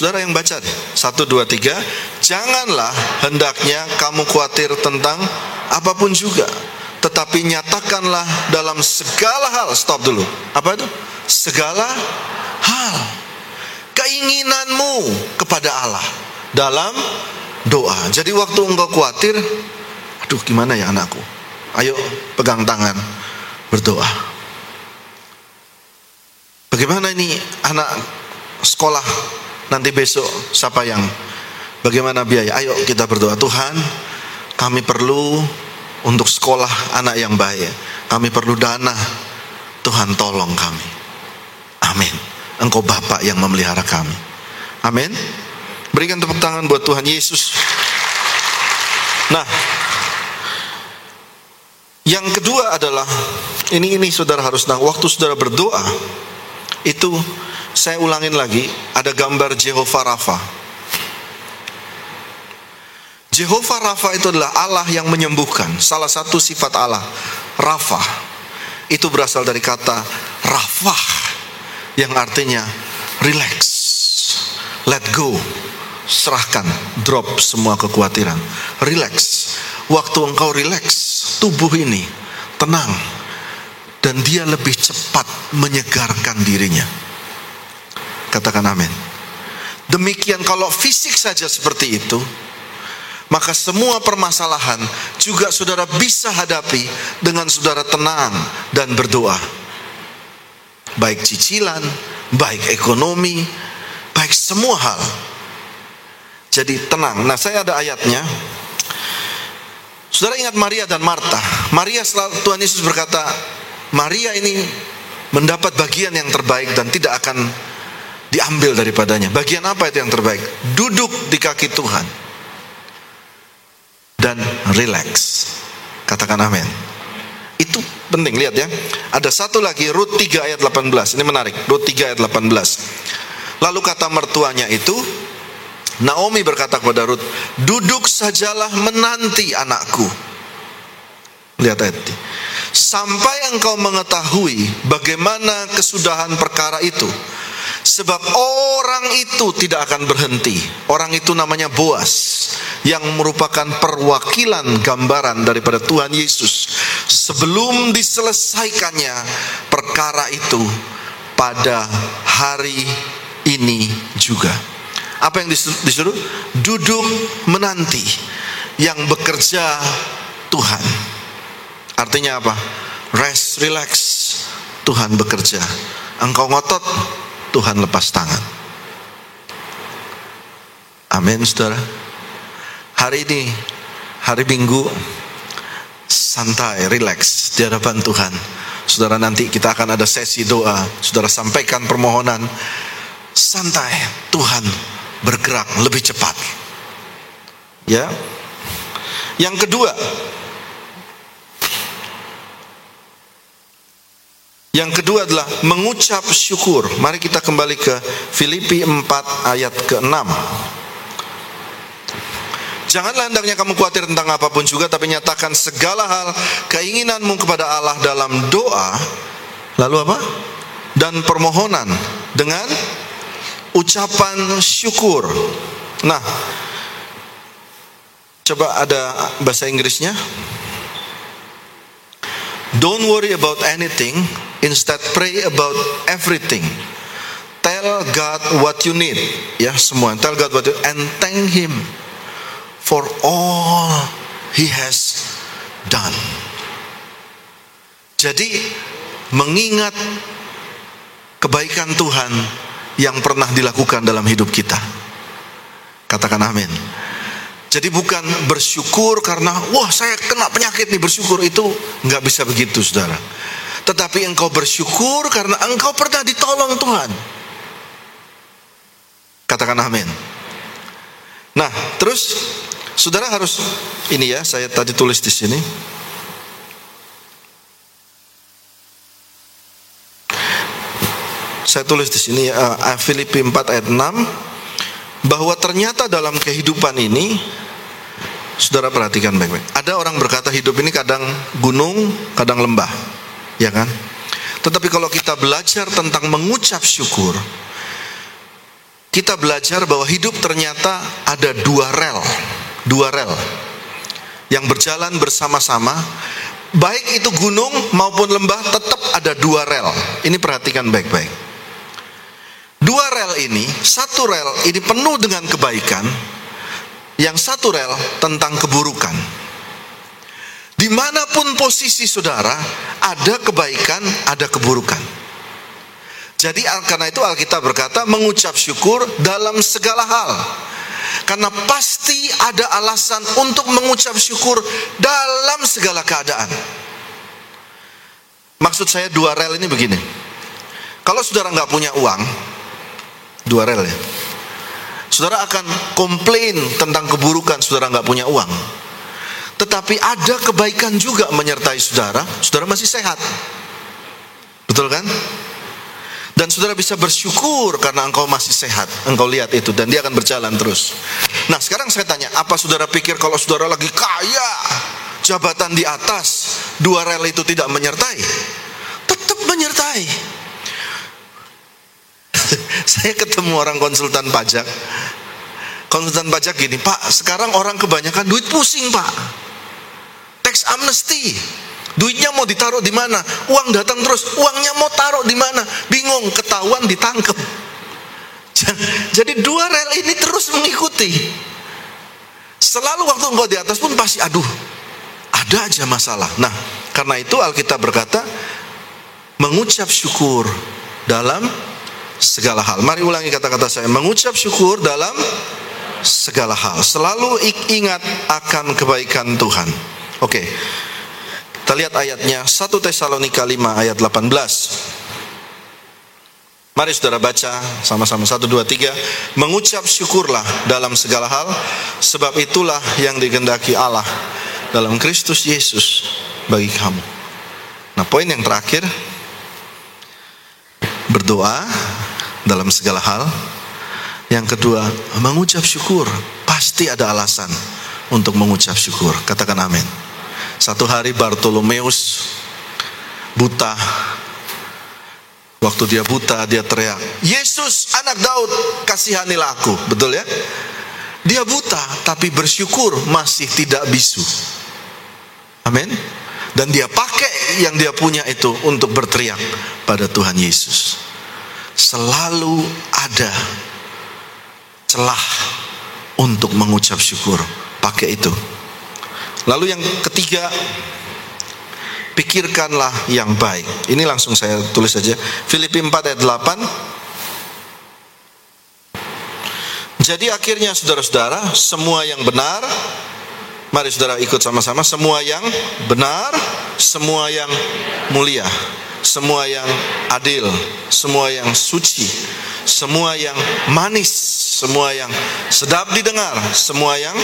Saudara 0.00 0.24
yang 0.24 0.32
baca 0.32 0.56
deh. 0.56 0.76
1 0.96 1.28
2 1.28 1.44
3. 1.44 1.76
Janganlah 2.24 2.88
hendaknya 3.20 3.84
kamu 4.00 4.24
khawatir 4.24 4.72
tentang 4.80 5.20
apa 5.68 5.92
pun 5.92 6.08
juga, 6.16 6.48
tetapi 7.04 7.44
nyatakanlah 7.44 8.24
dalam 8.48 8.80
segala 8.80 9.52
hal. 9.60 9.68
Stop 9.76 10.00
dulu. 10.00 10.24
Apa 10.56 10.72
itu? 10.80 10.88
Segala 11.28 11.84
hal 12.64 12.96
keinginanmu 13.92 15.04
kepada 15.36 15.68
Allah 15.68 16.06
dalam 16.56 16.96
doa. 17.68 18.08
Jadi 18.08 18.32
waktu 18.32 18.56
engkau 18.56 18.88
khawatir, 18.88 19.36
aduh 20.24 20.40
gimana 20.48 20.80
ya 20.80 20.88
anakku? 20.88 21.20
Ayo 21.76 21.92
pegang 22.40 22.64
tangan, 22.64 22.96
berdoa. 23.68 24.08
Bagaimana 26.72 27.12
ini 27.12 27.36
anak 27.68 28.00
sekolah 28.64 29.04
nanti 29.70 29.94
besok 29.94 30.26
siapa 30.52 30.82
yang 30.82 31.00
bagaimana 31.80 32.26
biaya? 32.26 32.58
Ayo 32.58 32.74
kita 32.84 33.06
berdoa 33.06 33.38
Tuhan, 33.38 33.74
kami 34.58 34.84
perlu 34.84 35.40
untuk 36.04 36.28
sekolah 36.28 37.00
anak 37.00 37.16
yang 37.16 37.34
baik. 37.38 37.70
Kami 38.10 38.28
perlu 38.28 38.58
dana. 38.58 38.92
Tuhan 39.80 40.12
tolong 40.12 40.52
kami. 40.52 40.88
Amin. 41.88 42.12
Engkau 42.60 42.84
Bapak 42.84 43.24
yang 43.24 43.40
memelihara 43.40 43.80
kami. 43.80 44.12
Amin. 44.84 45.08
Berikan 45.90 46.20
tepuk 46.20 46.36
tangan 46.36 46.68
buat 46.68 46.84
Tuhan 46.84 47.02
Yesus. 47.08 47.56
Nah, 49.32 49.46
yang 52.04 52.26
kedua 52.34 52.76
adalah 52.76 53.06
ini 53.72 53.96
ini 53.96 54.12
saudara 54.12 54.44
harus 54.44 54.68
tahu 54.68 54.84
waktu 54.84 55.06
saudara 55.08 55.38
berdoa 55.38 55.80
itu 56.84 57.08
saya 57.74 57.96
ulangin 58.02 58.34
lagi 58.34 58.66
ada 58.94 59.14
gambar 59.14 59.54
Jehovah 59.54 60.14
Rafa. 60.14 60.38
Jehovah 63.30 63.94
Rafa 63.94 64.10
itu 64.18 64.28
adalah 64.34 64.50
Allah 64.58 64.86
yang 64.90 65.06
menyembuhkan. 65.06 65.78
Salah 65.78 66.10
satu 66.10 66.42
sifat 66.42 66.76
Allah, 66.76 67.02
Rafa. 67.56 68.02
Itu 68.90 69.06
berasal 69.06 69.46
dari 69.46 69.62
kata 69.62 70.02
Rafah 70.44 71.02
yang 71.94 72.10
artinya 72.18 72.66
relax, 73.22 73.54
let 74.90 75.02
go, 75.14 75.38
serahkan, 76.10 76.66
drop 77.06 77.38
semua 77.38 77.78
kekhawatiran, 77.78 78.36
relax. 78.82 79.14
Waktu 79.86 80.18
engkau 80.26 80.50
relax, 80.50 80.84
tubuh 81.38 81.70
ini 81.78 82.02
tenang 82.58 82.90
dan 84.04 84.20
dia 84.20 84.44
lebih 84.44 84.74
cepat 84.74 85.24
menyegarkan 85.54 86.36
dirinya. 86.44 86.99
Katakan 88.30 88.64
amin. 88.66 88.90
Demikian 89.90 90.40
kalau 90.46 90.70
fisik 90.70 91.18
saja 91.18 91.50
seperti 91.50 91.98
itu, 91.98 92.18
maka 93.26 93.50
semua 93.50 93.98
permasalahan 93.98 94.78
juga 95.18 95.50
saudara 95.50 95.82
bisa 95.98 96.30
hadapi 96.30 96.86
dengan 97.22 97.50
saudara 97.50 97.82
tenang 97.82 98.30
dan 98.70 98.94
berdoa 98.94 99.60
baik 100.98 101.22
cicilan, 101.22 101.82
baik 102.34 102.74
ekonomi, 102.74 103.44
baik 104.16 104.32
semua 104.32 104.74
hal. 104.74 105.02
Jadi 106.50 106.90
tenang. 106.90 107.22
Nah, 107.22 107.38
saya 107.38 107.62
ada 107.62 107.78
ayatnya. 107.78 108.26
Saudara 110.10 110.34
ingat 110.34 110.58
Maria 110.58 110.90
dan 110.90 110.98
Marta. 110.98 111.38
Maria 111.70 112.02
selalu 112.02 112.42
Tuhan 112.42 112.58
Yesus 112.58 112.82
berkata, 112.82 113.22
Maria 113.94 114.34
ini 114.34 114.58
mendapat 115.30 115.78
bagian 115.78 116.10
yang 116.10 116.26
terbaik 116.26 116.74
dan 116.74 116.90
tidak 116.90 117.22
akan 117.22 117.46
diambil 118.30 118.78
daripadanya. 118.78 119.28
Bagian 119.34 119.66
apa 119.66 119.90
itu 119.90 120.00
yang 120.00 120.10
terbaik? 120.10 120.40
Duduk 120.78 121.10
di 121.28 121.38
kaki 121.38 121.68
Tuhan 121.74 122.06
dan 124.16 124.38
relax. 124.74 125.06
Katakan 126.06 126.38
amin. 126.38 126.64
Itu 127.60 127.82
penting 128.08 128.40
lihat 128.40 128.54
ya. 128.56 128.66
Ada 129.12 129.28
satu 129.28 129.60
lagi 129.60 129.92
Rut 129.92 130.16
3 130.16 130.48
ayat 130.48 130.60
18. 130.64 131.18
Ini 131.18 131.24
menarik. 131.26 131.54
Rut 131.68 131.84
3 131.84 132.14
ayat 132.14 132.18
18. 132.18 133.60
Lalu 133.60 133.80
kata 133.84 134.08
mertuanya 134.08 134.64
itu 134.72 134.96
Naomi 136.00 136.40
berkata 136.40 136.80
kepada 136.80 137.04
Rut, 137.04 137.20
"Duduk 137.60 138.08
sajalah 138.08 138.72
menanti 138.72 139.52
anakku." 139.52 140.08
Lihat 141.60 141.76
ayat 141.76 141.92
ini. 141.92 142.14
Sampai 142.72 143.52
engkau 143.52 143.76
mengetahui 143.76 144.88
bagaimana 144.88 145.68
kesudahan 145.76 146.32
perkara 146.40 146.80
itu. 146.80 147.04
Sebab 147.80 148.20
orang 148.36 149.04
itu 149.16 149.50
tidak 149.56 149.88
akan 149.88 150.04
berhenti. 150.04 150.60
Orang 150.92 151.16
itu 151.16 151.32
namanya 151.32 151.72
Boas 151.72 152.12
yang 152.84 153.04
merupakan 153.16 153.66
perwakilan 153.80 154.80
gambaran 154.80 155.44
daripada 155.44 155.80
Tuhan 155.80 156.12
Yesus 156.12 156.68
sebelum 157.08 157.92
diselesaikannya 157.92 159.14
perkara 159.68 160.28
itu 160.32 160.60
pada 161.36 161.88
hari 162.24 162.84
ini 163.48 163.88
juga. 164.16 164.52
Apa 165.20 165.44
yang 165.44 165.52
disuruh? 165.84 166.16
Duduk 166.64 167.04
menanti 167.48 168.00
yang 168.80 168.96
bekerja 169.04 169.76
Tuhan. 170.48 170.84
Artinya 172.00 172.40
apa? 172.40 172.56
Rest, 173.12 173.60
relax. 173.60 173.90
Tuhan 174.88 175.14
bekerja. 175.20 175.60
Engkau 176.24 176.48
ngotot, 176.48 176.82
Tuhan 177.50 177.82
lepas 177.82 178.06
tangan. 178.14 178.42
Amin, 181.10 181.42
saudara. 181.42 181.76
Hari 182.94 183.26
ini, 183.26 183.50
hari 184.22 184.46
Minggu, 184.46 184.86
santai, 186.06 186.86
relax 186.86 187.50
di 187.58 187.66
hadapan 187.66 187.98
Tuhan. 187.98 188.32
Saudara 188.86 189.18
nanti 189.18 189.50
kita 189.50 189.74
akan 189.74 189.98
ada 189.98 190.06
sesi 190.06 190.46
doa. 190.46 190.78
Saudara 191.02 191.26
sampaikan 191.26 191.82
permohonan. 191.90 192.42
Santai, 193.34 193.90
Tuhan 194.30 194.62
bergerak 195.26 195.66
lebih 195.82 196.02
cepat. 196.02 196.34
Ya. 197.90 198.06
Yang 199.38 199.66
kedua, 199.66 199.90
Yang 204.80 205.04
kedua 205.04 205.28
adalah 205.28 205.44
mengucap 205.68 206.24
syukur. 206.32 206.88
Mari 207.04 207.20
kita 207.20 207.44
kembali 207.44 207.76
ke 207.76 208.00
Filipi 208.32 208.80
4 208.80 209.04
ayat 209.52 209.74
ke-6. 209.84 210.16
Janganlah 212.88 213.28
hendaknya 213.28 213.60
kamu 213.60 213.76
khawatir 213.76 214.08
tentang 214.08 214.26
apa 214.34 214.50
pun 214.50 214.66
juga 214.66 214.90
Tapi 214.90 215.06
nyatakan 215.14 215.54
segala 215.54 216.10
hal 216.10 216.34
Keinginanmu 216.74 217.38
kepada 217.38 217.62
Allah 217.78 217.94
dalam 218.02 218.50
doa 218.50 218.98
Lalu 219.78 219.96
apa? 220.02 220.18
Dan 220.98 221.22
permohonan 221.22 221.86
Dengan 222.34 222.66
ucapan 223.78 224.58
syukur 224.58 225.22
Nah 226.02 226.18
Coba 228.42 228.82
ada 228.82 229.30
bahasa 229.46 229.70
Inggrisnya 229.70 230.10
Don't 232.82 233.06
worry 233.06 233.30
about 233.30 233.62
anything 233.70 234.18
Instead 234.60 235.00
pray 235.16 235.44
about 235.44 235.76
everything 236.08 236.64
Tell 237.60 238.04
God 238.12 238.40
what 238.64 238.84
you 238.88 238.92
need 238.96 239.16
Ya 239.60 239.76
semua 239.76 240.16
Tell 240.20 240.36
God 240.36 240.52
what 240.52 240.64
you 240.68 240.76
And 240.84 241.00
thank 241.20 241.52
Him 241.52 241.72
for 242.90 243.06
all 243.22 243.94
he 244.50 244.66
has 244.66 245.22
done. 245.86 246.16
Jadi 248.18 248.50
mengingat 249.32 249.94
kebaikan 251.38 251.94
Tuhan 251.94 252.32
yang 252.98 253.16
pernah 253.22 253.46
dilakukan 253.54 254.02
dalam 254.02 254.26
hidup 254.26 254.50
kita. 254.50 254.76
Katakan 256.10 256.42
amin. 256.42 256.68
Jadi 257.70 257.86
bukan 257.86 258.50
bersyukur 258.50 259.22
karena 259.22 259.54
wah 259.70 259.86
saya 259.94 260.18
kena 260.18 260.50
penyakit 260.50 260.90
nih 260.90 260.98
bersyukur 260.98 261.38
itu 261.46 261.62
nggak 262.02 262.26
bisa 262.26 262.42
begitu 262.42 262.82
saudara. 262.82 263.14
Tetapi 263.90 264.22
engkau 264.22 264.46
bersyukur 264.54 265.26
karena 265.34 265.58
engkau 265.66 265.90
pernah 265.98 266.22
ditolong 266.22 266.78
Tuhan. 266.78 267.10
Katakan 269.50 269.82
amin. 269.82 270.06
Nah, 271.58 271.70
terus 271.98 272.54
Saudara 272.94 273.32
harus 273.32 273.56
ini 274.12 274.28
ya, 274.28 274.44
saya 274.44 274.68
tadi 274.68 274.92
tulis 274.92 275.18
di 275.24 275.32
sini. 275.32 275.58
saya 281.70 281.86
tulis 281.86 282.10
di 282.10 282.18
sini 282.18 282.44
uh, 282.50 282.98
Filipi 282.98 283.38
4 283.46 283.54
ayat 283.70 283.86
6 283.86 283.94
bahwa 285.30 285.54
ternyata 285.54 286.10
dalam 286.10 286.34
kehidupan 286.34 286.98
ini 286.98 287.38
Saudara 288.60 288.92
perhatikan 288.92 289.38
baik-baik. 289.40 289.64
Ada 289.72 289.96
orang 289.96 290.20
berkata 290.20 290.52
hidup 290.52 290.76
ini 290.84 290.92
kadang 290.92 291.24
gunung, 291.64 292.12
kadang 292.36 292.60
lembah. 292.60 292.92
Ya 293.60 293.68
kan? 293.68 293.84
Tetapi 294.64 294.88
kalau 294.88 295.12
kita 295.12 295.36
belajar 295.36 295.84
tentang 295.92 296.32
mengucap 296.32 296.80
syukur, 296.80 297.36
kita 299.12 299.36
belajar 299.36 299.84
bahwa 299.84 300.08
hidup 300.08 300.32
ternyata 300.40 301.04
ada 301.28 301.52
dua 301.60 301.92
rel, 301.92 302.20
dua 302.88 303.12
rel 303.12 303.32
yang 304.48 304.64
berjalan 304.64 305.12
bersama-sama. 305.20 305.92
Baik 306.70 307.18
itu 307.18 307.28
gunung 307.34 307.74
maupun 307.98 308.30
lembah 308.30 308.62
tetap 308.70 309.00
ada 309.18 309.34
dua 309.34 309.66
rel. 309.66 309.90
Ini 310.22 310.38
perhatikan 310.38 310.86
baik-baik. 310.88 311.50
Dua 312.80 313.06
rel 313.12 313.44
ini, 313.44 313.66
satu 313.66 314.24
rel 314.24 314.70
ini 314.70 314.80
penuh 314.80 315.18
dengan 315.18 315.44
kebaikan, 315.44 316.06
yang 317.18 317.36
satu 317.36 317.74
rel 317.74 317.92
tentang 318.22 318.56
keburukan. 318.56 319.12
Di 320.80 320.88
mana 320.88 321.28
pun 321.28 321.44
posisi 321.60 322.08
saudara, 322.08 322.56
ada 323.04 323.36
kebaikan, 323.44 324.00
ada 324.32 324.48
keburukan. 324.48 325.20
Jadi 326.40 326.64
karena 326.88 327.12
itu 327.12 327.20
Alkitab 327.20 327.60
berkata 327.60 328.08
mengucap 328.08 328.56
syukur 328.56 329.04
dalam 329.20 329.60
segala 329.60 330.08
hal. 330.08 330.30
Karena 331.28 331.52
pasti 331.68 332.32
ada 332.48 332.80
alasan 332.80 333.20
untuk 333.44 333.68
mengucap 333.68 334.16
syukur 334.16 334.56
dalam 334.96 335.60
segala 335.68 336.00
keadaan. 336.00 336.48
Maksud 338.64 338.88
saya 338.88 339.12
dua 339.12 339.36
rel 339.36 339.60
ini 339.60 339.68
begini. 339.68 340.00
Kalau 341.04 341.20
saudara 341.20 341.52
nggak 341.52 341.68
punya 341.68 341.92
uang, 341.96 342.20
dua 343.48 343.68
rel 343.68 343.84
ya 343.84 343.96
Saudara 345.10 345.42
akan 345.42 345.66
komplain 345.98 346.54
tentang 346.78 347.04
keburukan 347.10 347.58
saudara 347.60 347.92
nggak 347.92 348.06
punya 348.06 348.24
uang. 348.30 348.48
Tetapi 349.60 350.00
ada 350.00 350.40
kebaikan 350.40 350.96
juga 350.96 351.28
menyertai 351.36 351.76
saudara, 351.76 352.24
saudara 352.40 352.64
masih 352.64 352.88
sehat. 352.88 353.20
Betul 354.64 354.88
kan? 354.88 355.04
Dan 356.32 356.48
saudara 356.48 356.72
bisa 356.72 356.96
bersyukur 356.96 357.76
karena 357.76 358.08
engkau 358.08 358.24
masih 358.24 358.56
sehat. 358.56 358.88
Engkau 359.04 359.28
lihat 359.28 359.52
itu 359.52 359.76
dan 359.76 359.92
dia 359.92 360.00
akan 360.00 360.16
berjalan 360.16 360.56
terus. 360.56 360.96
Nah 361.52 361.60
sekarang 361.60 361.92
saya 361.92 362.08
tanya, 362.08 362.32
apa 362.32 362.56
saudara 362.56 362.88
pikir 362.88 363.20
kalau 363.20 363.36
saudara 363.36 363.68
lagi 363.68 363.92
kaya, 363.92 364.50
jabatan 365.20 365.76
di 365.76 365.84
atas, 365.84 366.56
dua 366.80 367.04
rel 367.04 367.28
itu 367.28 367.44
tidak 367.44 367.68
menyertai? 367.68 368.16
Tetap 369.04 369.44
menyertai. 369.44 370.02
saya 372.96 373.12
ketemu 373.12 373.60
orang 373.60 373.76
konsultan 373.76 374.24
pajak. 374.32 374.64
Konsultan 375.92 376.32
pajak 376.32 376.56
gini, 376.56 376.80
Pak, 376.80 377.12
sekarang 377.12 377.52
orang 377.52 377.76
kebanyakan 377.76 378.24
duit 378.24 378.48
pusing, 378.48 378.88
Pak. 378.88 379.49
Tax 380.70 380.78
amnesty. 380.78 381.34
Duitnya 381.98 382.30
mau 382.32 382.46
ditaruh 382.46 382.78
di 382.78 382.94
mana? 382.94 383.18
Uang 383.50 383.74
datang 383.74 383.98
terus, 384.06 384.38
uangnya 384.38 384.72
mau 384.78 384.86
taruh 384.94 385.26
di 385.26 385.34
mana? 385.34 385.66
Bingung, 385.90 386.30
ketahuan 386.30 386.86
ditangkap. 386.86 387.34
Jadi 389.16 389.42
dua 389.42 389.66
rel 389.66 389.90
ini 389.98 390.14
terus 390.14 390.54
mengikuti. 390.54 391.10
Selalu 392.60 393.02
waktu 393.08 393.24
engkau 393.26 393.48
di 393.50 393.58
atas 393.58 393.82
pun 393.82 393.90
pasti 393.98 394.22
aduh, 394.22 394.46
ada 395.34 395.66
aja 395.66 395.82
masalah. 395.90 396.30
Nah, 396.38 396.52
karena 396.94 397.18
itu 397.18 397.34
Alkitab 397.40 397.82
berkata 397.82 398.22
mengucap 399.42 399.90
syukur 399.90 400.46
dalam 401.10 401.42
segala 402.22 402.62
hal. 402.62 402.84
Mari 402.86 403.02
ulangi 403.02 403.32
kata-kata 403.32 403.66
saya. 403.66 403.88
Mengucap 403.90 404.38
syukur 404.38 404.78
dalam 404.78 405.16
segala 406.06 406.54
hal. 406.54 406.78
Selalu 406.84 407.42
ingat 407.72 408.00
akan 408.28 408.78
kebaikan 408.78 409.34
Tuhan. 409.34 409.89
Oke. 410.20 410.44
Kita 411.64 411.72
lihat 411.78 411.94
ayatnya 411.94 412.44
1 412.44 412.50
Tesalonika 412.82 413.46
5 413.46 413.56
ayat 413.80 413.96
18. 413.96 415.00
Mari 416.76 416.96
saudara 416.96 417.20
baca 417.20 417.60
sama-sama 417.84 418.24
1 418.24 418.40
2 418.44 418.64
3. 418.64 419.38
Mengucap 419.40 419.84
syukurlah 419.84 420.42
dalam 420.68 420.92
segala 420.96 421.28
hal 421.28 421.48
sebab 422.02 422.36
itulah 422.40 422.80
yang 423.00 423.16
digendaki 423.22 423.72
Allah 423.76 424.04
dalam 424.72 424.98
Kristus 425.00 425.44
Yesus 425.48 426.08
bagi 426.48 426.68
kamu. 426.68 427.00
Nah, 427.96 428.04
poin 428.08 428.24
yang 428.24 428.40
terakhir 428.40 428.84
berdoa 431.12 431.64
dalam 432.48 432.66
segala 432.72 432.98
hal. 432.98 433.24
Yang 434.30 434.58
kedua, 434.58 434.84
mengucap 435.20 435.62
syukur. 435.62 436.06
Pasti 436.46 436.86
ada 436.90 437.10
alasan 437.14 437.50
untuk 438.10 438.34
mengucap 438.34 438.74
syukur. 438.74 439.14
Katakan 439.22 439.58
amin. 439.58 440.09
Satu 440.60 440.84
hari 440.84 441.16
Bartolomeus 441.16 442.28
buta. 443.32 443.72
Waktu 445.60 445.84
dia 445.88 446.04
buta, 446.04 446.44
dia 446.48 446.64
teriak, 446.64 446.96
"Yesus, 447.24 447.92
anak 447.96 448.16
Daud, 448.20 448.50
kasihanilah 448.84 449.56
aku." 449.56 449.72
Betul 449.92 450.16
ya? 450.16 450.24
Dia 451.24 451.44
buta 451.44 451.80
tapi 452.04 452.32
bersyukur 452.32 452.96
masih 453.08 453.48
tidak 453.48 453.84
bisu. 453.92 454.24
Amin. 455.68 455.88
Dan 456.56 456.72
dia 456.72 456.88
pakai 456.88 457.60
yang 457.64 457.76
dia 457.76 457.92
punya 457.92 458.24
itu 458.28 458.52
untuk 458.64 458.92
berteriak 458.92 459.40
pada 459.84 460.08
Tuhan 460.08 460.36
Yesus 460.36 461.10
selalu 461.80 462.60
ada 462.92 463.32
celah 464.84 465.24
untuk 466.20 466.52
mengucap 466.52 467.00
syukur. 467.00 467.40
Pakai 467.80 468.12
itu. 468.12 468.28
Lalu 469.48 469.72
yang 469.72 469.80
ketiga, 470.10 470.50
pikirkanlah 472.18 472.92
yang 473.08 473.32
baik. 473.40 473.64
Ini 473.88 474.04
langsung 474.04 474.36
saya 474.36 474.60
tulis 474.76 474.92
saja. 474.92 475.16
Filipi 475.48 475.80
4 475.80 475.88
ayat 476.12 476.20
8. 476.20 476.90
Jadi 480.00 480.32
akhirnya 480.32 480.72
saudara-saudara, 480.72 481.52
semua 481.52 482.04
yang 482.08 482.24
benar, 482.24 482.64
mari 483.70 483.92
saudara 483.92 484.16
ikut 484.18 484.40
sama-sama, 484.40 484.82
semua 484.82 485.20
yang 485.22 485.44
benar, 485.86 486.32
semua 486.80 487.28
yang 487.28 487.48
mulia, 488.10 488.48
semua 489.04 489.44
yang 489.46 489.68
adil, 490.10 490.48
semua 490.88 491.28
yang 491.30 491.46
suci, 491.52 492.08
semua 492.64 493.14
yang 493.16 493.36
manis, 493.76 494.10
semua 494.60 494.90
yang 494.96 495.12
sedap 495.52 495.92
didengar, 495.92 496.32
semua 496.52 496.96
yang 496.96 497.14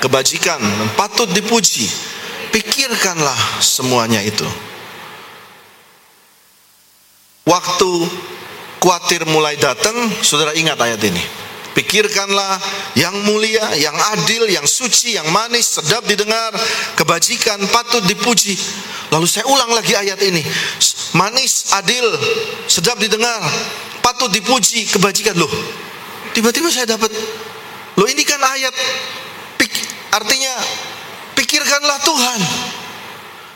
kebajikan 0.00 0.58
patut 0.96 1.28
dipuji. 1.30 1.86
Pikirkanlah 2.50 3.62
semuanya 3.62 4.18
itu. 4.24 4.48
Waktu 7.46 7.90
khawatir 8.82 9.22
mulai 9.28 9.54
datang, 9.60 9.94
saudara 10.24 10.56
ingat 10.56 10.80
ayat 10.80 10.98
ini. 11.06 11.22
Pikirkanlah 11.70 12.58
yang 12.98 13.14
mulia, 13.22 13.62
yang 13.78 13.94
adil, 14.18 14.50
yang 14.50 14.66
suci, 14.66 15.14
yang 15.14 15.30
manis, 15.30 15.78
sedap 15.78 16.02
didengar, 16.02 16.50
kebajikan, 16.98 17.62
patut 17.70 18.02
dipuji. 18.10 18.58
Lalu 19.14 19.26
saya 19.30 19.46
ulang 19.46 19.70
lagi 19.70 19.94
ayat 19.94 20.18
ini. 20.18 20.42
Manis, 21.14 21.70
adil, 21.78 22.06
sedap 22.66 22.98
didengar, 22.98 23.38
patut 24.02 24.34
dipuji, 24.34 24.90
kebajikan. 24.90 25.38
Loh, 25.38 25.50
tiba-tiba 26.34 26.66
saya 26.74 26.90
dapat. 26.90 27.14
Loh 27.94 28.06
ini 28.10 28.26
kan 28.26 28.42
ayat, 28.42 28.74
artinya 30.10 30.54
pikirkanlah 31.38 31.98
Tuhan. 32.04 32.40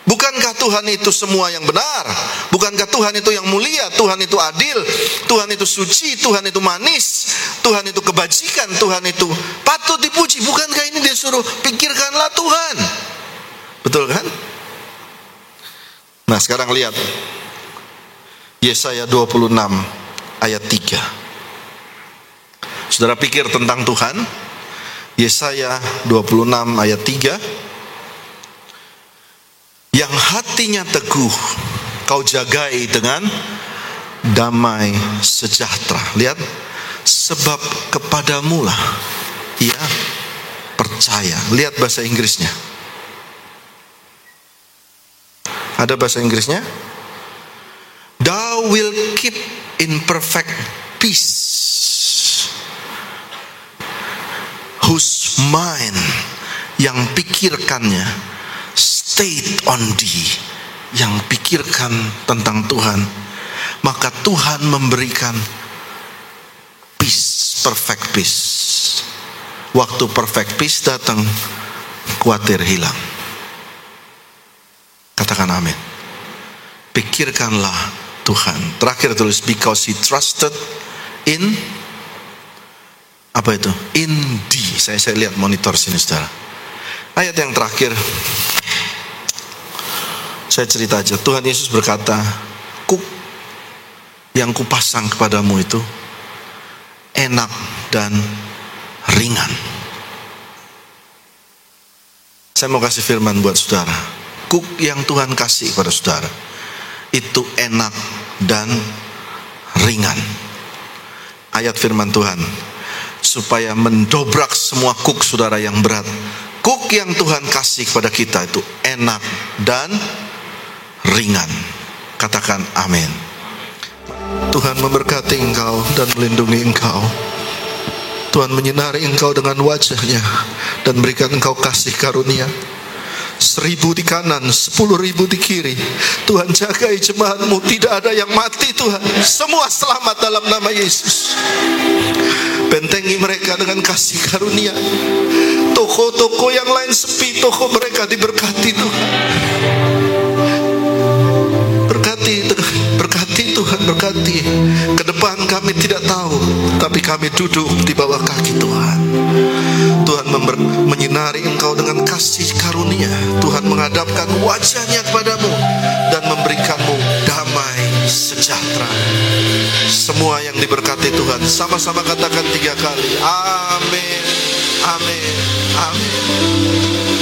Bukankah 0.05 0.53
Tuhan 0.61 0.85
itu 0.93 1.09
semua 1.09 1.49
yang 1.49 1.65
benar? 1.65 2.05
Bukankah 2.53 2.85
Tuhan 2.93 3.17
itu 3.17 3.33
yang 3.33 3.49
mulia? 3.49 3.89
Tuhan 3.97 4.21
itu 4.21 4.37
adil, 4.37 4.85
Tuhan 5.25 5.49
itu 5.49 5.65
suci, 5.65 6.21
Tuhan 6.21 6.45
itu 6.45 6.61
manis, 6.61 7.33
Tuhan 7.65 7.89
itu 7.89 8.05
kebajikan, 8.05 8.69
Tuhan 8.77 9.01
itu 9.09 9.25
patut 9.65 9.97
dipuji. 10.05 10.45
Bukankah 10.45 10.85
ini 10.93 11.01
dia 11.01 11.17
suruh 11.17 11.41
pikirkanlah 11.41 12.29
Tuhan? 12.37 12.75
Betul 13.81 14.05
kan? 14.13 14.29
Nah, 16.29 16.37
sekarang 16.37 16.69
lihat 16.73 16.93
Yesaya 18.61 19.09
26 19.09 19.49
ayat 20.45 20.63
3. 20.69 21.01
Saudara 22.93 23.17
pikir 23.17 23.49
tentang 23.49 23.89
Tuhan? 23.89 24.44
Yesaya 25.15 25.79
26 26.11 26.51
ayat 26.75 27.01
3 27.01 29.95
yang 29.95 30.11
hatinya 30.11 30.83
teguh 30.83 31.37
kau 32.11 32.27
jagai 32.27 32.75
dengan 32.91 33.23
damai 34.35 34.91
sejahtera. 35.23 36.03
Lihat, 36.19 36.35
sebab 37.05 37.61
kepadamu 37.95 38.67
lah 38.67 38.81
ia 39.63 39.79
percaya. 40.75 41.39
Lihat 41.55 41.79
bahasa 41.79 42.03
Inggrisnya. 42.03 42.51
Ada 45.79 45.95
bahasa 45.95 46.19
Inggrisnya? 46.25 46.65
Thou 48.19 48.73
will 48.73 48.91
keep 49.21 49.37
in 49.85 50.01
perfect 50.09 50.49
peace 50.97 51.44
whose 54.87 55.41
mind 55.49 55.97
yang 56.77 56.97
pikirkannya 57.15 58.05
stayed 58.75 59.63
on 59.71 59.81
thee 59.97 60.27
yang 60.99 61.13
pikirkan 61.31 61.93
tentang 62.27 62.67
Tuhan. 62.71 63.01
Maka 63.85 64.09
Tuhan 64.25 64.65
memberikan 64.65 65.37
peace 66.97 67.61
perfect 67.65 68.05
peace. 68.17 68.41
Waktu 69.75 70.07
perfect 70.15 70.57
peace 70.57 70.87
datang 70.87 71.19
khawatir 72.23 72.63
hilang. 72.63 72.95
Katakan 75.15 75.51
amin. 75.51 75.75
Pikirkanlah 76.95 77.75
Tuhan. 78.23 78.79
Terakhir 78.79 79.19
tulis 79.19 79.43
because 79.43 79.87
he 79.91 79.95
trusted 79.95 80.55
in 81.27 81.55
apa 83.35 83.51
itu? 83.59 83.71
Indi. 83.99 84.79
Saya 84.79 85.03
saya 85.03 85.19
lihat 85.19 85.35
monitor 85.35 85.75
sini 85.75 85.99
saudara. 85.99 86.31
Ayat 87.19 87.35
yang 87.35 87.51
terakhir. 87.51 87.91
Saya 90.47 90.71
cerita 90.71 91.03
aja. 91.03 91.19
Tuhan 91.19 91.43
Yesus 91.43 91.67
berkata, 91.67 92.15
kuk 92.87 93.03
yang 94.39 94.55
kupasang 94.55 95.11
kepadamu 95.11 95.59
itu 95.59 95.83
enak 97.15 97.51
dan 97.91 98.15
ringan. 99.19 99.51
Saya 102.55 102.71
mau 102.71 102.79
kasih 102.79 103.03
firman 103.03 103.43
buat 103.43 103.59
saudara. 103.59 103.95
Kuk 104.47 104.79
yang 104.79 105.03
Tuhan 105.03 105.35
kasih 105.35 105.75
kepada 105.75 105.91
saudara 105.91 106.31
itu 107.11 107.43
enak 107.59 107.95
dan 108.47 108.71
ringan. 109.83 110.19
Ayat 111.55 111.75
firman 111.79 112.11
Tuhan, 112.11 112.39
supaya 113.25 113.73
mendobrak 113.73 114.53
semua 114.53 114.93
kuk 114.93 115.25
saudara 115.25 115.57
yang 115.57 115.81
berat. 115.81 116.05
Kuk 116.61 116.93
yang 116.93 117.13
Tuhan 117.17 117.45
kasih 117.49 117.89
kepada 117.89 118.13
kita 118.13 118.45
itu 118.45 118.61
enak 118.85 119.21
dan 119.65 119.91
ringan. 121.17 121.51
Katakan 122.21 122.61
amin. 122.79 123.09
Tuhan 124.53 124.79
memberkati 124.79 125.41
engkau 125.41 125.83
dan 125.99 126.09
melindungi 126.15 126.63
engkau. 126.63 127.01
Tuhan 128.31 128.51
menyinari 128.53 129.07
engkau 129.07 129.31
dengan 129.33 129.57
wajahnya 129.63 130.23
dan 130.83 130.99
berikan 131.01 131.31
engkau 131.31 131.55
kasih 131.55 131.95
karunia 131.95 132.47
seribu 133.39 133.95
di 133.95 134.03
kanan, 134.07 134.43
sepuluh 134.51 134.99
ribu 134.99 135.27
di 135.27 135.39
kiri. 135.39 135.75
Tuhan 136.27 136.51
jagai 136.51 136.97
jemaatmu, 136.99 137.61
tidak 137.67 138.03
ada 138.03 138.11
yang 138.15 138.31
mati 138.33 138.73
Tuhan. 138.75 139.03
Semua 139.23 139.69
selamat 139.69 140.17
dalam 140.19 140.45
nama 140.49 140.71
Yesus. 140.71 141.35
Bentengi 142.75 143.15
mereka 143.23 143.55
dengan 143.55 143.79
kasih 143.79 144.19
karunia. 144.35 144.75
Toko-toko 145.79 146.51
yang 146.51 146.67
lain 146.67 146.91
sepi, 146.91 147.39
toko 147.39 147.71
mereka 147.71 148.03
diberkati 148.03 148.75
Tuhan. 148.75 149.07
Berkati, 151.87 152.51
berkati 152.99 153.45
Tuhan, 153.55 153.79
berkati. 153.79 154.39
Ke 154.99 155.07
depan 155.07 155.39
kami 155.47 155.71
tidak 155.79 156.03
tahu, 156.03 156.35
tapi 156.83 156.99
kami 156.99 157.31
duduk 157.39 157.71
di 157.87 157.95
bawah 157.95 158.19
kaki 158.19 158.59
Tuhan. 158.59 158.99
Tuhan 160.03 160.27
menyinari 160.91 161.47
engkau 161.47 161.79
dengan 161.79 162.03
kasih 162.03 162.59
karunia. 162.59 163.39
Tuhan 163.39 163.71
menghadapkan 163.71 164.27
wajahnya 164.43 164.99
kepadamu 165.15 165.47
sejahtera. 168.15 168.87
Semua 169.91 170.39
yang 170.47 170.55
diberkati 170.55 171.11
Tuhan, 171.11 171.43
sama-sama 171.43 172.07
katakan 172.07 172.47
tiga 172.55 172.79
kali. 172.79 173.19
Amin. 173.19 174.23
Amin. 174.87 175.35
Amin. 175.75 177.14